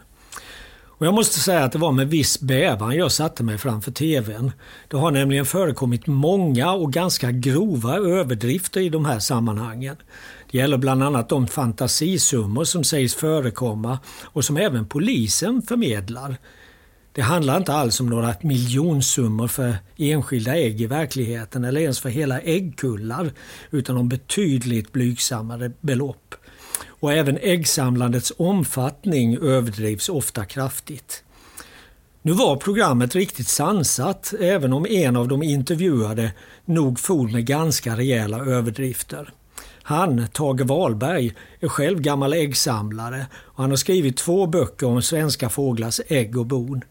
Och 1.02 1.06
jag 1.06 1.14
måste 1.14 1.40
säga 1.40 1.64
att 1.64 1.72
det 1.72 1.78
var 1.78 1.92
med 1.92 2.08
viss 2.08 2.40
bävan 2.40 2.96
jag 2.96 3.12
satte 3.12 3.42
mig 3.42 3.58
framför 3.58 3.92
TVn. 3.92 4.52
Det 4.88 4.96
har 4.96 5.10
nämligen 5.10 5.46
förekommit 5.46 6.06
många 6.06 6.72
och 6.72 6.92
ganska 6.92 7.30
grova 7.30 7.96
överdrifter 7.96 8.80
i 8.80 8.88
de 8.88 9.04
här 9.04 9.18
sammanhangen. 9.18 9.96
Det 10.52 10.58
gäller 10.58 10.78
bland 10.78 11.02
annat 11.02 11.28
de 11.28 11.46
fantasisummor 11.46 12.64
som 12.64 12.84
sägs 12.84 13.14
förekomma 13.14 13.98
och 14.22 14.44
som 14.44 14.56
även 14.56 14.86
polisen 14.86 15.62
förmedlar. 15.62 16.36
Det 17.12 17.22
handlar 17.22 17.56
inte 17.56 17.72
alls 17.72 18.00
om 18.00 18.06
några 18.06 18.34
miljonsummor 18.42 19.48
för 19.48 19.76
enskilda 19.96 20.56
ägg 20.56 20.80
i 20.80 20.86
verkligheten 20.86 21.64
eller 21.64 21.80
ens 21.80 22.00
för 22.00 22.08
hela 22.08 22.40
äggkullar 22.40 23.32
utan 23.70 23.96
om 23.96 24.08
betydligt 24.08 24.92
blygsammare 24.92 25.72
belopp. 25.80 26.34
Och 26.86 27.12
även 27.12 27.38
äggsamlandets 27.42 28.32
omfattning 28.38 29.36
överdrivs 29.36 30.08
ofta 30.08 30.44
kraftigt. 30.44 31.24
Nu 32.22 32.32
var 32.32 32.56
programmet 32.56 33.14
riktigt 33.14 33.48
sansat 33.48 34.34
även 34.40 34.72
om 34.72 34.86
en 34.86 35.16
av 35.16 35.28
de 35.28 35.42
intervjuade 35.42 36.32
nog 36.64 37.00
for 37.00 37.28
med 37.28 37.46
ganska 37.46 37.96
rejäla 37.96 38.38
överdrifter. 38.38 39.32
Han, 39.82 40.26
Tage 40.32 40.60
Wahlberg, 40.60 41.32
är 41.60 41.68
själv 41.68 42.00
gammal 42.00 42.32
äggsamlare 42.32 43.26
och 43.34 43.62
han 43.62 43.70
har 43.70 43.76
skrivit 43.76 44.16
två 44.16 44.46
böcker 44.46 44.86
om 44.86 45.02
svenska 45.02 45.48
fåglars 45.48 46.00
ägg 46.08 46.38
och 46.38 46.46
bon. 46.46 46.84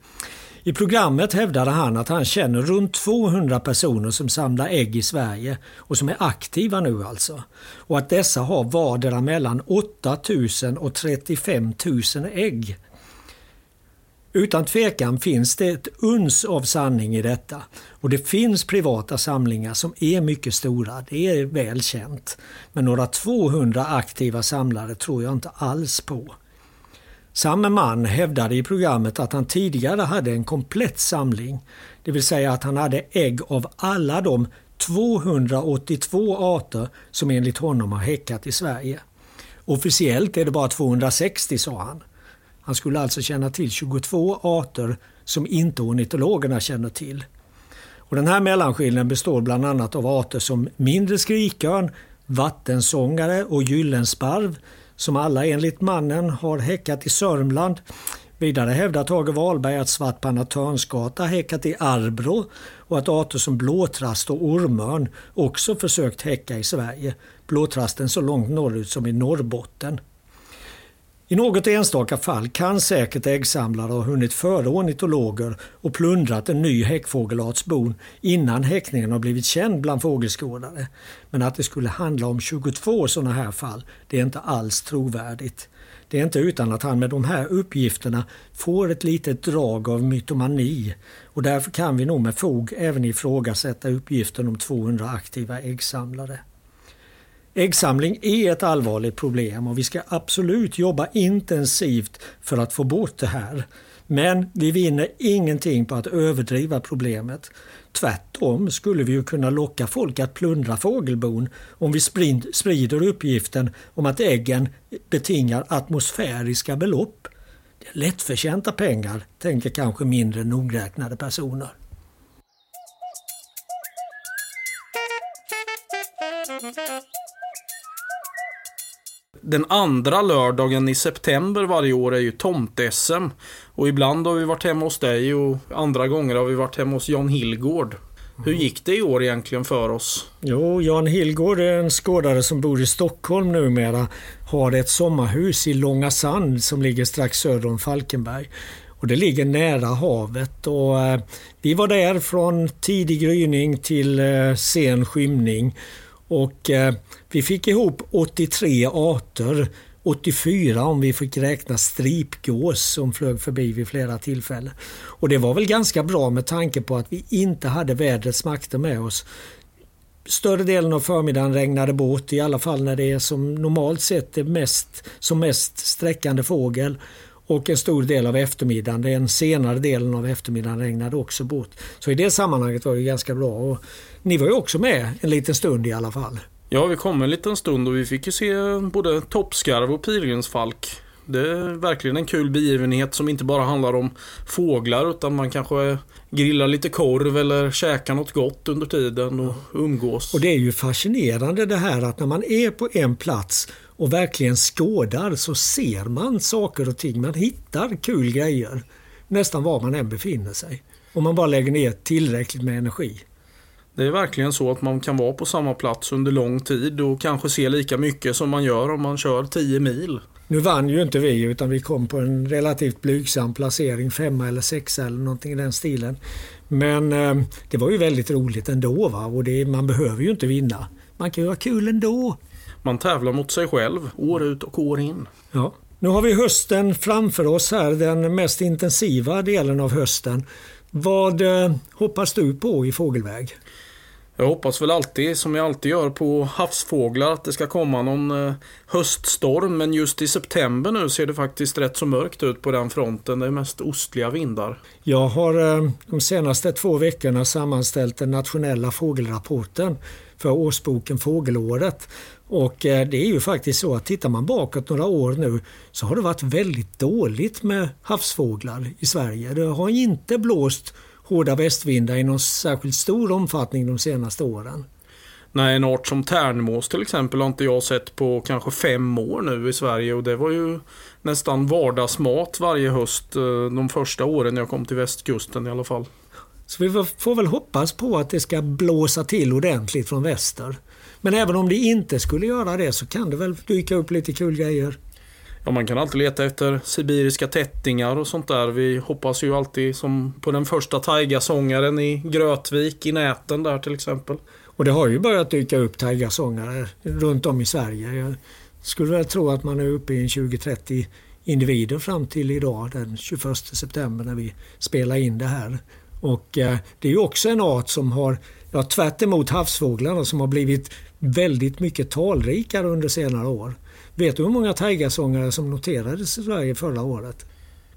I 0.63 0.73
programmet 0.73 1.33
hävdade 1.33 1.71
han 1.71 1.97
att 1.97 2.09
han 2.09 2.25
känner 2.25 2.61
runt 2.61 2.93
200 2.93 3.59
personer 3.59 4.11
som 4.11 4.29
samlar 4.29 4.67
ägg 4.67 4.95
i 4.95 5.01
Sverige 5.01 5.57
och 5.77 5.97
som 5.97 6.09
är 6.09 6.15
aktiva 6.19 6.79
nu 6.79 7.03
alltså. 7.03 7.43
Och 7.77 7.97
att 7.97 8.09
dessa 8.09 8.41
har 8.41 8.63
vardera 8.63 9.21
mellan 9.21 9.61
8000 9.61 10.77
och 10.77 10.93
35 10.93 11.73
000 11.85 12.01
ägg. 12.33 12.77
Utan 14.33 14.65
tvekan 14.65 15.19
finns 15.19 15.55
det 15.55 15.67
ett 15.67 15.87
uns 15.99 16.45
av 16.45 16.61
sanning 16.61 17.15
i 17.15 17.21
detta. 17.21 17.61
Och 17.89 18.09
det 18.09 18.27
finns 18.27 18.63
privata 18.63 19.17
samlingar 19.17 19.73
som 19.73 19.93
är 19.99 20.21
mycket 20.21 20.53
stora, 20.53 21.05
det 21.09 21.27
är 21.27 21.45
väl 21.45 21.81
känt. 21.81 22.37
Men 22.73 22.85
några 22.85 23.07
200 23.07 23.85
aktiva 23.85 24.43
samlare 24.43 24.95
tror 24.95 25.23
jag 25.23 25.33
inte 25.33 25.49
alls 25.55 26.01
på. 26.01 26.35
Samme 27.33 27.69
man 27.69 28.05
hävdade 28.05 28.55
i 28.55 28.63
programmet 28.63 29.19
att 29.19 29.33
han 29.33 29.45
tidigare 29.45 30.01
hade 30.01 30.31
en 30.31 30.43
komplett 30.43 30.99
samling. 30.99 31.59
Det 32.03 32.11
vill 32.11 32.23
säga 32.23 32.51
att 32.51 32.63
han 32.63 32.77
hade 32.77 33.05
ägg 33.11 33.39
av 33.47 33.67
alla 33.75 34.21
de 34.21 34.47
282 34.77 36.37
arter 36.37 36.89
som 37.11 37.31
enligt 37.31 37.57
honom 37.57 37.91
har 37.91 37.99
häckat 37.99 38.47
i 38.47 38.51
Sverige. 38.51 38.99
Officiellt 39.65 40.37
är 40.37 40.45
det 40.45 40.51
bara 40.51 40.67
260 40.67 41.57
sa 41.57 41.83
han. 41.83 42.03
Han 42.61 42.75
skulle 42.75 42.99
alltså 42.99 43.21
känna 43.21 43.49
till 43.49 43.71
22 43.71 44.39
arter 44.43 44.97
som 45.23 45.47
inte 45.47 45.81
ornitologerna 45.81 46.59
känner 46.59 46.89
till. 46.89 47.25
Och 47.97 48.15
den 48.15 48.27
här 48.27 48.39
mellanskillnaden 48.39 49.07
består 49.07 49.41
bland 49.41 49.65
annat 49.65 49.95
av 49.95 50.07
arter 50.07 50.39
som 50.39 50.69
mindre 50.77 51.17
skrikörn, 51.17 51.91
vattensångare 52.25 53.43
och 53.43 53.63
gyllensparv 53.63 54.57
som 54.95 55.15
alla 55.15 55.45
enligt 55.45 55.81
mannen 55.81 56.29
har 56.29 56.59
häckat 56.59 57.05
i 57.05 57.09
Sörmland. 57.09 57.81
Vidare 58.37 58.71
hävdar 58.71 59.03
Tage 59.03 59.29
Wahlberg 59.29 59.77
att 59.77 59.89
svartpanna 59.89 60.45
törnskata 60.45 61.23
häckat 61.23 61.65
i 61.65 61.75
Arbro 61.79 62.45
och 62.77 62.97
att 62.97 63.09
arter 63.09 63.37
som 63.39 63.57
blåtrast 63.57 64.29
och 64.29 64.45
ormörn 64.45 65.09
också 65.33 65.75
försökt 65.75 66.21
häcka 66.21 66.57
i 66.57 66.63
Sverige. 66.63 67.15
Blåtrasten 67.47 68.09
så 68.09 68.21
långt 68.21 68.49
norrut 68.49 68.89
som 68.89 69.07
i 69.07 69.11
Norrbotten. 69.11 69.99
I 71.31 71.35
något 71.35 71.67
enstaka 71.67 72.17
fall 72.17 72.49
kan 72.49 72.81
säkert 72.81 73.25
äggsamlare 73.25 73.91
ha 73.91 74.01
hunnit 74.01 74.33
före 74.33 74.67
ornitologer 74.67 75.57
och 75.61 75.93
plundrat 75.93 76.49
en 76.49 76.61
ny 76.61 76.83
häckfågelarts 76.83 77.65
bon 77.65 77.93
innan 78.21 78.63
häckningen 78.63 79.11
har 79.11 79.19
blivit 79.19 79.45
känd 79.45 79.81
bland 79.81 80.01
fågelskådare. 80.01 80.87
Men 81.29 81.41
att 81.41 81.55
det 81.55 81.63
skulle 81.63 81.89
handla 81.89 82.27
om 82.27 82.39
22 82.39 83.07
sådana 83.07 83.31
här 83.31 83.51
fall, 83.51 83.83
det 84.07 84.19
är 84.19 84.23
inte 84.23 84.39
alls 84.39 84.81
trovärdigt. 84.81 85.69
Det 86.07 86.19
är 86.19 86.23
inte 86.23 86.39
utan 86.39 86.71
att 86.71 86.83
han 86.83 86.99
med 86.99 87.09
de 87.09 87.23
här 87.23 87.45
uppgifterna 87.45 88.25
får 88.53 88.91
ett 88.91 89.03
litet 89.03 89.43
drag 89.43 89.89
av 89.89 90.03
mytomani 90.03 90.95
och 91.25 91.43
därför 91.43 91.71
kan 91.71 91.97
vi 91.97 92.05
nog 92.05 92.21
med 92.21 92.35
fog 92.35 92.73
även 92.77 93.05
ifrågasätta 93.05 93.89
uppgiften 93.89 94.47
om 94.47 94.57
200 94.57 95.09
aktiva 95.09 95.59
äggsamlare. 95.59 96.39
Äggsamling 97.53 98.19
är 98.21 98.51
ett 98.51 98.63
allvarligt 98.63 99.15
problem 99.15 99.67
och 99.67 99.77
vi 99.77 99.83
ska 99.83 100.01
absolut 100.07 100.77
jobba 100.77 101.07
intensivt 101.13 102.21
för 102.41 102.57
att 102.57 102.73
få 102.73 102.83
bort 102.83 103.17
det 103.17 103.27
här. 103.27 103.63
Men 104.07 104.49
vi 104.53 104.71
vinner 104.71 105.07
ingenting 105.17 105.85
på 105.85 105.95
att 105.95 106.07
överdriva 106.07 106.79
problemet. 106.79 107.51
Tvärtom 107.91 108.71
skulle 108.71 109.03
vi 109.03 109.11
ju 109.11 109.23
kunna 109.23 109.49
locka 109.49 109.87
folk 109.87 110.19
att 110.19 110.33
plundra 110.33 110.77
fågelbon 110.77 111.49
om 111.69 111.91
vi 111.91 111.99
sprider 112.53 113.03
uppgiften 113.07 113.69
om 113.93 114.05
att 114.05 114.19
äggen 114.19 114.69
betingar 115.09 115.65
atmosfäriska 115.67 116.75
belopp. 116.75 117.27
Det 117.79 117.87
är 117.87 117.99
lättförtjänta 117.99 118.71
pengar, 118.71 119.23
tänker 119.39 119.69
kanske 119.69 120.05
mindre 120.05 120.43
nogräknade 120.43 121.15
personer. 121.15 121.69
Den 129.41 129.65
andra 129.69 130.21
lördagen 130.21 130.89
i 130.89 130.95
september 130.95 131.63
varje 131.63 131.93
år 131.93 132.15
är 132.15 132.19
ju 132.19 132.31
tomt-SM. 132.31 133.29
Och 133.75 133.87
ibland 133.87 134.27
har 134.27 134.33
vi 134.33 134.45
varit 134.45 134.63
hemma 134.63 134.85
hos 134.85 134.99
dig 134.99 135.33
och 135.33 135.57
andra 135.75 136.07
gånger 136.07 136.35
har 136.35 136.45
vi 136.45 136.55
varit 136.55 136.77
hemma 136.77 136.91
hos 136.91 137.09
Jan 137.09 137.29
Hillgård. 137.29 137.95
Hur 138.45 138.53
gick 138.53 138.85
det 138.85 138.95
i 138.95 139.01
år 139.01 139.23
egentligen 139.23 139.65
för 139.65 139.89
oss? 139.89 140.31
Jo, 140.41 140.81
Jan 140.81 141.07
Hillgård 141.07 141.59
är 141.59 141.77
en 141.77 141.89
skådare 141.89 142.43
som 142.43 142.61
bor 142.61 142.81
i 142.81 142.85
Stockholm 142.85 143.51
numera. 143.51 144.07
Har 144.51 144.71
ett 144.71 144.89
sommarhus 144.89 145.67
i 145.67 145.73
Långa 145.73 146.11
Sand 146.11 146.63
som 146.63 146.81
ligger 146.81 147.05
strax 147.05 147.39
söder 147.39 147.69
om 147.69 147.79
Falkenberg. 147.79 148.49
Och 148.87 149.07
det 149.07 149.15
ligger 149.15 149.45
nära 149.45 149.85
havet 149.85 150.67
och 150.67 150.99
eh, 150.99 151.21
vi 151.61 151.73
var 151.73 151.87
där 151.87 152.19
från 152.19 152.69
tidig 152.69 153.21
gryning 153.21 153.77
till 153.77 154.19
eh, 154.19 154.55
sen 154.55 155.05
skymning. 155.05 155.75
Och 156.27 156.69
eh, 156.69 156.93
vi 157.31 157.41
fick 157.41 157.67
ihop 157.67 158.01
83 158.11 158.85
arter, 158.85 159.69
84 160.03 160.85
om 160.85 161.01
vi 161.01 161.13
fick 161.13 161.37
räkna 161.37 161.77
stripgås 161.77 162.81
som 162.81 163.13
flög 163.13 163.41
förbi 163.41 163.71
vid 163.71 163.87
flera 163.87 164.17
tillfällen. 164.17 164.73
Och 164.91 165.29
det 165.29 165.37
var 165.37 165.53
väl 165.53 165.65
ganska 165.65 166.03
bra 166.03 166.29
med 166.29 166.45
tanke 166.45 166.81
på 166.81 166.97
att 166.97 167.05
vi 167.09 167.25
inte 167.29 167.67
hade 167.67 167.93
vädrets 167.93 168.45
makter 168.45 168.77
med 168.77 169.01
oss. 169.01 169.25
Större 170.25 170.63
delen 170.63 170.93
av 170.93 170.99
förmiddagen 170.99 171.53
regnade 171.53 171.93
bort, 171.93 172.33
i 172.33 172.39
alla 172.39 172.59
fall 172.59 172.83
när 172.83 172.95
det 172.95 173.11
är 173.11 173.19
som 173.19 173.55
normalt 173.55 174.01
sett 174.01 174.37
är 174.37 174.43
mest, 174.43 175.03
som 175.19 175.39
mest 175.39 175.77
sträckande 175.77 176.43
fågel. 176.43 176.97
och 177.47 177.69
en 177.69 177.77
stor 177.77 178.03
del 178.03 178.27
av 178.27 178.35
eftermiddagen. 178.35 179.01
Den 179.01 179.27
senare 179.27 179.79
delen 179.79 180.15
av 180.15 180.27
eftermiddagen 180.27 180.79
regnade 180.79 181.17
också 181.17 181.43
bort. 181.43 181.69
Så 181.99 182.11
i 182.11 182.15
det 182.15 182.31
sammanhanget 182.31 182.85
var 182.85 182.95
det 182.95 183.03
ganska 183.03 183.35
bra. 183.35 183.49
Och 183.49 183.77
ni 184.21 184.37
var 184.37 184.47
ju 184.47 184.53
också 184.53 184.79
med 184.79 185.09
en 185.21 185.29
liten 185.29 185.55
stund 185.55 185.87
i 185.87 185.91
alla 185.91 186.11
fall. 186.11 186.39
Ja, 186.73 186.85
vi 186.85 186.95
kom 186.95 187.21
en 187.21 187.29
liten 187.29 187.55
stund 187.55 187.87
och 187.87 187.95
vi 187.97 188.05
fick 188.05 188.25
ju 188.25 188.31
se 188.31 188.53
både 188.91 189.21
toppskarv 189.21 189.93
och 189.93 190.01
pilgrimsfalk. 190.03 190.87
Det 191.25 191.39
är 191.39 191.69
verkligen 191.69 192.17
en 192.17 192.25
kul 192.25 192.49
begivenhet 192.49 193.13
som 193.13 193.29
inte 193.29 193.43
bara 193.43 193.63
handlar 193.63 193.95
om 193.95 194.09
fåglar 194.47 195.09
utan 195.09 195.35
man 195.35 195.49
kanske 195.49 195.97
grillar 196.29 196.67
lite 196.67 196.89
korv 196.89 197.37
eller 197.37 197.71
käkar 197.71 198.15
något 198.15 198.31
gott 198.31 198.67
under 198.67 198.85
tiden 198.85 199.39
och 199.39 199.55
umgås. 199.73 200.33
Och 200.33 200.41
det 200.41 200.47
är 200.47 200.57
ju 200.57 200.71
fascinerande 200.71 201.65
det 201.65 201.77
här 201.77 202.01
att 202.01 202.19
när 202.19 202.27
man 202.27 202.43
är 202.43 202.71
på 202.71 202.89
en 202.93 203.15
plats 203.15 203.67
och 203.85 204.13
verkligen 204.13 204.55
skådar 204.55 205.35
så 205.35 205.55
ser 205.55 206.05
man 206.05 206.39
saker 206.39 206.89
och 206.89 206.97
ting. 206.97 207.21
Man 207.21 207.33
hittar 207.33 207.95
kul 208.01 208.31
grejer 208.31 208.83
nästan 209.27 209.63
var 209.63 209.81
man 209.81 209.95
än 209.95 210.09
befinner 210.09 210.53
sig. 210.53 210.83
Om 211.13 211.23
man 211.23 211.35
bara 211.35 211.47
lägger 211.47 211.71
ner 211.71 211.91
tillräckligt 211.91 212.63
med 212.63 212.77
energi. 212.77 213.21
Det 213.95 214.03
är 214.03 214.11
verkligen 214.11 214.53
så 214.53 214.71
att 214.71 214.81
man 214.81 214.99
kan 214.99 215.17
vara 215.17 215.33
på 215.33 215.45
samma 215.45 215.73
plats 215.73 216.11
under 216.11 216.31
lång 216.31 216.59
tid 216.59 217.01
och 217.01 217.21
kanske 217.21 217.49
se 217.49 217.69
lika 217.69 217.97
mycket 217.97 218.35
som 218.35 218.49
man 218.49 218.63
gör 218.63 218.91
om 218.91 219.01
man 219.01 219.17
kör 219.17 219.43
10 219.43 219.79
mil. 219.79 220.19
Nu 220.47 220.59
vann 220.59 220.89
ju 220.89 221.01
inte 221.01 221.19
vi 221.19 221.41
utan 221.41 221.69
vi 221.69 221.79
kom 221.79 222.07
på 222.07 222.17
en 222.17 222.49
relativt 222.49 223.01
blygsam 223.01 223.53
placering, 223.53 224.11
femma 224.11 224.47
eller 224.47 224.61
sexa 224.61 225.05
eller 225.05 225.17
någonting 225.17 225.51
i 225.51 225.55
den 225.55 225.73
stilen. 225.73 226.17
Men 226.67 227.13
eh, 227.13 227.43
det 227.69 227.77
var 227.77 227.89
ju 227.89 227.97
väldigt 227.97 228.31
roligt 228.31 228.69
ändå 228.69 229.09
va? 229.09 229.25
och 229.25 229.43
det, 229.43 229.65
man 229.65 229.87
behöver 229.87 230.23
ju 230.23 230.31
inte 230.31 230.47
vinna. 230.47 230.87
Man 231.17 231.31
kan 231.31 231.43
ju 231.43 231.49
ha 231.49 231.55
kul 231.55 231.87
ändå. 231.87 232.37
Man 232.81 232.97
tävlar 232.97 233.33
mot 233.33 233.51
sig 233.51 233.67
själv, 233.67 234.09
år 234.17 234.43
ut 234.43 234.63
och 234.63 234.79
år 234.79 234.99
in. 234.99 235.27
Ja. 235.51 235.73
Nu 235.99 236.09
har 236.09 236.21
vi 236.21 236.33
hösten 236.33 236.95
framför 236.95 237.47
oss 237.47 237.71
här, 237.71 237.91
den 237.91 238.35
mest 238.35 238.61
intensiva 238.61 239.41
delen 239.41 239.79
av 239.79 239.91
hösten. 239.91 240.45
Vad 240.93 241.41
eh, 241.41 241.71
hoppas 241.93 242.33
du 242.33 242.53
på 242.53 242.85
i 242.85 242.91
fågelväg? 242.91 243.57
Jag 244.35 244.47
hoppas 244.47 244.81
väl 244.81 244.91
alltid, 244.91 245.37
som 245.37 245.55
jag 245.55 245.65
alltid 245.65 245.89
gör 245.89 246.09
på 246.09 246.43
havsfåglar, 246.43 247.31
att 247.31 247.43
det 247.43 247.53
ska 247.53 247.67
komma 247.67 248.01
någon 248.01 248.47
eh, 248.47 248.53
höststorm. 248.85 249.77
Men 249.77 249.93
just 249.93 250.21
i 250.21 250.27
september 250.27 250.91
nu 250.91 251.09
ser 251.09 251.25
det 251.25 251.33
faktiskt 251.33 251.77
rätt 251.77 251.97
så 251.97 252.05
mörkt 252.05 252.43
ut 252.43 252.61
på 252.61 252.71
den 252.71 252.89
fronten. 252.89 253.39
Det 253.39 253.45
är 253.45 253.51
mest 253.51 253.81
ostliga 253.81 254.29
vindar. 254.29 254.81
Jag 255.03 255.27
har 255.27 255.77
eh, 255.77 255.91
de 256.05 256.21
senaste 256.21 256.71
två 256.71 256.97
veckorna 256.97 257.45
sammanställt 257.45 258.17
den 258.17 258.31
nationella 258.31 258.91
fågelrapporten 258.91 259.97
för 260.37 260.49
årsboken 260.49 261.17
Fågelåret. 261.17 262.07
Och 262.51 262.85
eh, 262.85 263.07
det 263.07 263.17
är 263.17 263.25
ju 263.25 263.39
faktiskt 263.39 263.79
så 263.79 263.95
att 263.95 264.05
tittar 264.05 264.29
man 264.29 264.45
bakåt 264.45 264.89
några 264.89 265.05
år 265.05 265.33
nu 265.33 265.59
så 265.91 266.05
har 266.05 266.15
det 266.15 266.21
varit 266.21 266.43
väldigt 266.43 266.99
dåligt 266.99 267.63
med 267.63 267.89
havsfåglar 268.01 268.87
i 268.99 269.05
Sverige. 269.05 269.53
Det 269.53 269.65
har 269.65 269.89
inte 269.89 270.37
blåst 270.37 270.93
hårda 271.15 271.55
västvindar 271.55 272.15
i 272.15 272.23
någon 272.23 272.39
särskilt 272.39 272.95
stor 272.95 273.31
omfattning 273.31 273.87
de 273.87 273.99
senaste 273.99 274.43
åren. 274.43 274.85
Nej, 275.51 275.75
en 275.75 275.83
art 275.83 276.07
som 276.07 276.23
tärnmås 276.23 276.89
till 276.89 277.01
exempel 277.01 277.39
har 277.39 277.47
inte 277.47 277.63
jag 277.63 277.83
sett 277.83 278.15
på 278.15 278.41
kanske 278.41 278.71
fem 278.71 279.17
år 279.17 279.41
nu 279.41 279.69
i 279.69 279.73
Sverige 279.73 280.13
och 280.13 280.23
det 280.23 280.35
var 280.35 280.49
ju 280.49 280.79
nästan 281.21 281.67
vardagsmat 281.67 282.59
varje 282.59 282.89
höst 282.89 283.35
eh, 283.35 283.65
de 283.75 283.89
första 283.89 284.25
åren 284.25 284.57
jag 284.57 284.69
kom 284.69 284.85
till 284.85 284.97
västkusten 284.97 285.67
i 285.67 285.69
alla 285.69 285.83
fall. 285.83 286.05
Så 286.65 286.83
vi 286.83 286.89
får 287.17 287.35
väl 287.35 287.47
hoppas 287.47 287.93
på 287.93 288.17
att 288.17 288.29
det 288.29 288.39
ska 288.39 288.61
blåsa 288.61 289.23
till 289.23 289.53
ordentligt 289.53 290.09
från 290.09 290.23
väster. 290.23 290.75
Men 291.21 291.33
även 291.33 291.55
om 291.55 291.69
det 291.69 291.75
inte 291.75 292.19
skulle 292.19 292.45
göra 292.45 292.77
det 292.77 292.91
så 292.91 293.05
kan 293.05 293.29
det 293.29 293.37
väl 293.37 293.55
dyka 293.55 293.95
upp 293.95 294.11
lite 294.11 294.33
kul 294.33 294.55
grejer. 294.55 294.97
Ja, 295.65 295.71
man 295.71 295.87
kan 295.87 295.97
alltid 295.97 296.17
leta 296.17 296.45
efter 296.45 296.79
sibiriska 296.83 297.47
tättingar 297.47 298.15
och 298.15 298.27
sånt 298.27 298.47
där. 298.47 298.67
Vi 298.67 298.97
hoppas 298.97 299.43
ju 299.43 299.55
alltid 299.55 299.95
som 299.95 300.33
på 300.41 300.51
den 300.51 300.65
första 300.65 300.99
taigasångaren 300.99 301.99
i 301.99 302.21
Grötvik 302.25 303.05
i 303.05 303.11
näten 303.11 303.63
där 303.63 303.79
till 303.79 303.93
exempel. 303.93 304.37
Och 304.63 304.85
det 304.85 304.91
har 304.91 305.07
ju 305.07 305.19
börjat 305.19 305.49
dyka 305.49 305.77
upp 305.77 305.97
taigasångare 305.97 306.87
runt 307.03 307.45
om 307.45 307.61
i 307.61 307.65
Sverige. 307.65 308.13
Jag 308.13 308.35
skulle 308.81 309.11
väl 309.11 309.25
tro 309.25 309.49
att 309.49 309.63
man 309.63 309.79
är 309.79 309.87
uppe 309.87 310.13
i 310.13 310.21
en 310.21 310.27
20-30 310.27 311.05
individer 311.43 311.99
fram 311.99 312.27
till 312.27 312.51
idag 312.51 312.89
den 312.93 313.17
21 313.17 313.57
september 313.57 314.25
när 314.25 314.35
vi 314.35 314.53
spelar 314.79 315.15
in 315.15 315.37
det 315.37 315.45
här. 315.45 315.77
Och 316.21 316.57
eh, 316.57 316.77
det 316.99 317.07
är 317.07 317.11
ju 317.11 317.17
också 317.17 317.49
en 317.49 317.61
art 317.61 317.89
som 317.89 318.11
har, 318.11 318.37
ja, 318.71 318.83
tvärt 318.83 319.49
havsfåglarna, 319.49 320.25
som 320.25 320.39
har 320.39 320.47
blivit 320.47 320.91
väldigt 321.21 321.79
mycket 321.79 322.11
talrikare 322.11 322.87
under 322.87 323.07
senare 323.07 323.47
år. 323.47 323.73
Vet 324.15 324.37
du 324.37 324.43
hur 324.43 324.49
många 324.49 324.73
taigasångare 324.73 325.51
som 325.51 325.69
noterades 325.69 326.37
i 326.37 326.43
Sverige 326.43 326.75
förra 326.75 327.01
året? 327.01 327.45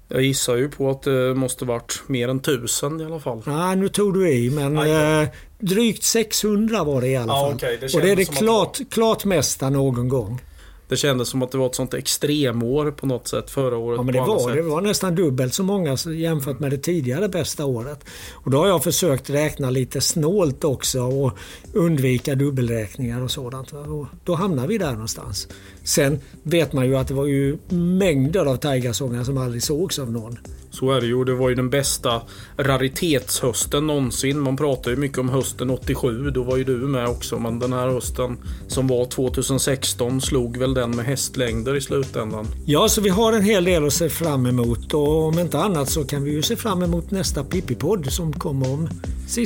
Jag 0.07 0.21
gissar 0.21 0.55
ju 0.55 0.69
på 0.69 0.89
att 0.89 1.03
det 1.03 1.33
måste 1.33 1.65
varit 1.65 2.03
mer 2.07 2.27
än 2.27 2.39
tusen 2.39 3.01
i 3.01 3.05
alla 3.05 3.19
fall. 3.19 3.41
Nej, 3.45 3.75
nu 3.75 3.89
tog 3.89 4.13
du 4.13 4.31
i, 4.31 4.49
men 4.49 4.77
eh, 4.77 5.27
drygt 5.59 6.03
600 6.03 6.83
var 6.83 7.01
det 7.01 7.07
i 7.07 7.15
alla 7.15 7.33
fall. 7.33 7.53
Okay. 7.53 7.77
det 7.77 7.93
Och 7.93 8.01
det 8.01 8.11
är 8.11 8.15
det 8.15 8.25
klart, 8.25 8.79
klart 8.89 9.25
mesta 9.25 9.69
någon 9.69 10.09
gång. 10.09 10.41
Det 10.87 10.97
kändes 10.97 11.29
som 11.29 11.41
att 11.41 11.51
det 11.51 11.57
var 11.57 11.65
ett 11.65 11.75
sånt 11.75 11.93
extremår 11.93 12.91
på 12.91 13.05
något 13.05 13.27
sätt 13.27 13.49
förra 13.49 13.77
året. 13.77 13.97
Ja, 13.97 14.03
men 14.03 14.13
det 14.13 14.19
var 14.19 14.55
det. 14.55 14.61
var 14.61 14.81
nästan 14.81 15.15
dubbelt 15.15 15.53
så 15.53 15.63
många 15.63 15.97
jämfört 16.15 16.59
med 16.59 16.71
det 16.71 16.77
tidigare 16.77 17.29
bästa 17.29 17.65
året. 17.65 18.05
Och 18.33 18.51
då 18.51 18.57
har 18.57 18.67
jag 18.67 18.83
försökt 18.83 19.29
räkna 19.29 19.69
lite 19.69 20.01
snålt 20.01 20.63
också 20.63 21.01
och 21.01 21.31
undvika 21.73 22.35
dubbelräkningar 22.35 23.21
och 23.21 23.31
sådant. 23.31 23.73
Och 23.73 24.07
då 24.23 24.35
hamnar 24.35 24.67
vi 24.67 24.77
där 24.77 24.91
någonstans. 24.91 25.47
Sen 25.83 26.19
vet 26.43 26.73
man 26.73 26.85
ju 26.85 26.95
att 26.95 27.07
det 27.07 27.13
var 27.13 27.25
ju 27.25 27.57
mängder 27.69 28.45
av 28.45 28.55
taigasångare 28.55 29.25
som 29.25 29.37
aldrig 29.37 29.63
sågs 29.63 29.99
av 29.99 30.11
någon. 30.11 30.37
Så 30.75 30.91
är 30.91 31.01
det 31.01 31.07
ju. 31.07 31.23
Det 31.23 31.33
var 31.33 31.49
ju 31.49 31.55
den 31.55 31.69
bästa 31.69 32.21
raritetshösten 32.57 33.87
någonsin. 33.87 34.39
Man 34.39 34.57
pratar 34.57 34.91
ju 34.91 34.97
mycket 34.97 35.17
om 35.17 35.29
hösten 35.29 35.69
87. 35.69 36.29
Då 36.31 36.43
var 36.43 36.57
ju 36.57 36.63
du 36.63 36.77
med 36.77 37.07
också. 37.07 37.39
Men 37.39 37.59
den 37.59 37.73
här 37.73 37.87
hösten 37.87 38.37
som 38.67 38.87
var 38.87 39.05
2016 39.05 40.21
slog 40.21 40.57
väl 40.57 40.73
den 40.73 40.91
med 40.91 41.05
hästlängder 41.05 41.75
i 41.75 41.81
slutändan. 41.81 42.47
Ja, 42.65 42.89
så 42.89 43.01
vi 43.01 43.09
har 43.09 43.33
en 43.33 43.43
hel 43.43 43.63
del 43.65 43.87
att 43.87 43.93
se 43.93 44.09
fram 44.09 44.45
emot. 44.45 44.93
Och 44.93 45.27
om 45.27 45.39
inte 45.39 45.59
annat 45.59 45.89
så 45.89 46.03
kan 46.03 46.23
vi 46.23 46.31
ju 46.31 46.41
se 46.41 46.55
fram 46.55 46.83
emot 46.83 47.11
nästa 47.11 47.43
Pippi-podd 47.43 48.09
som 48.09 48.33
kommer 48.33 48.73
om 48.73 48.89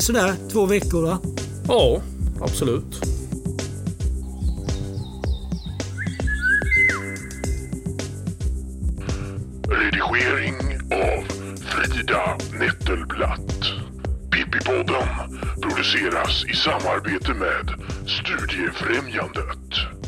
sådär 0.02 0.34
två 0.52 0.66
veckor 0.66 1.02
va? 1.02 1.18
Ja, 1.68 2.02
absolut. 2.42 3.02
Frida 11.80 12.38
Nettelblatt. 12.60 13.74
Pippipodden 14.32 15.08
produceras 15.62 16.46
i 16.46 16.56
samarbete 16.56 17.34
med 17.34 17.74
Studiefrämjandet. 18.08 19.99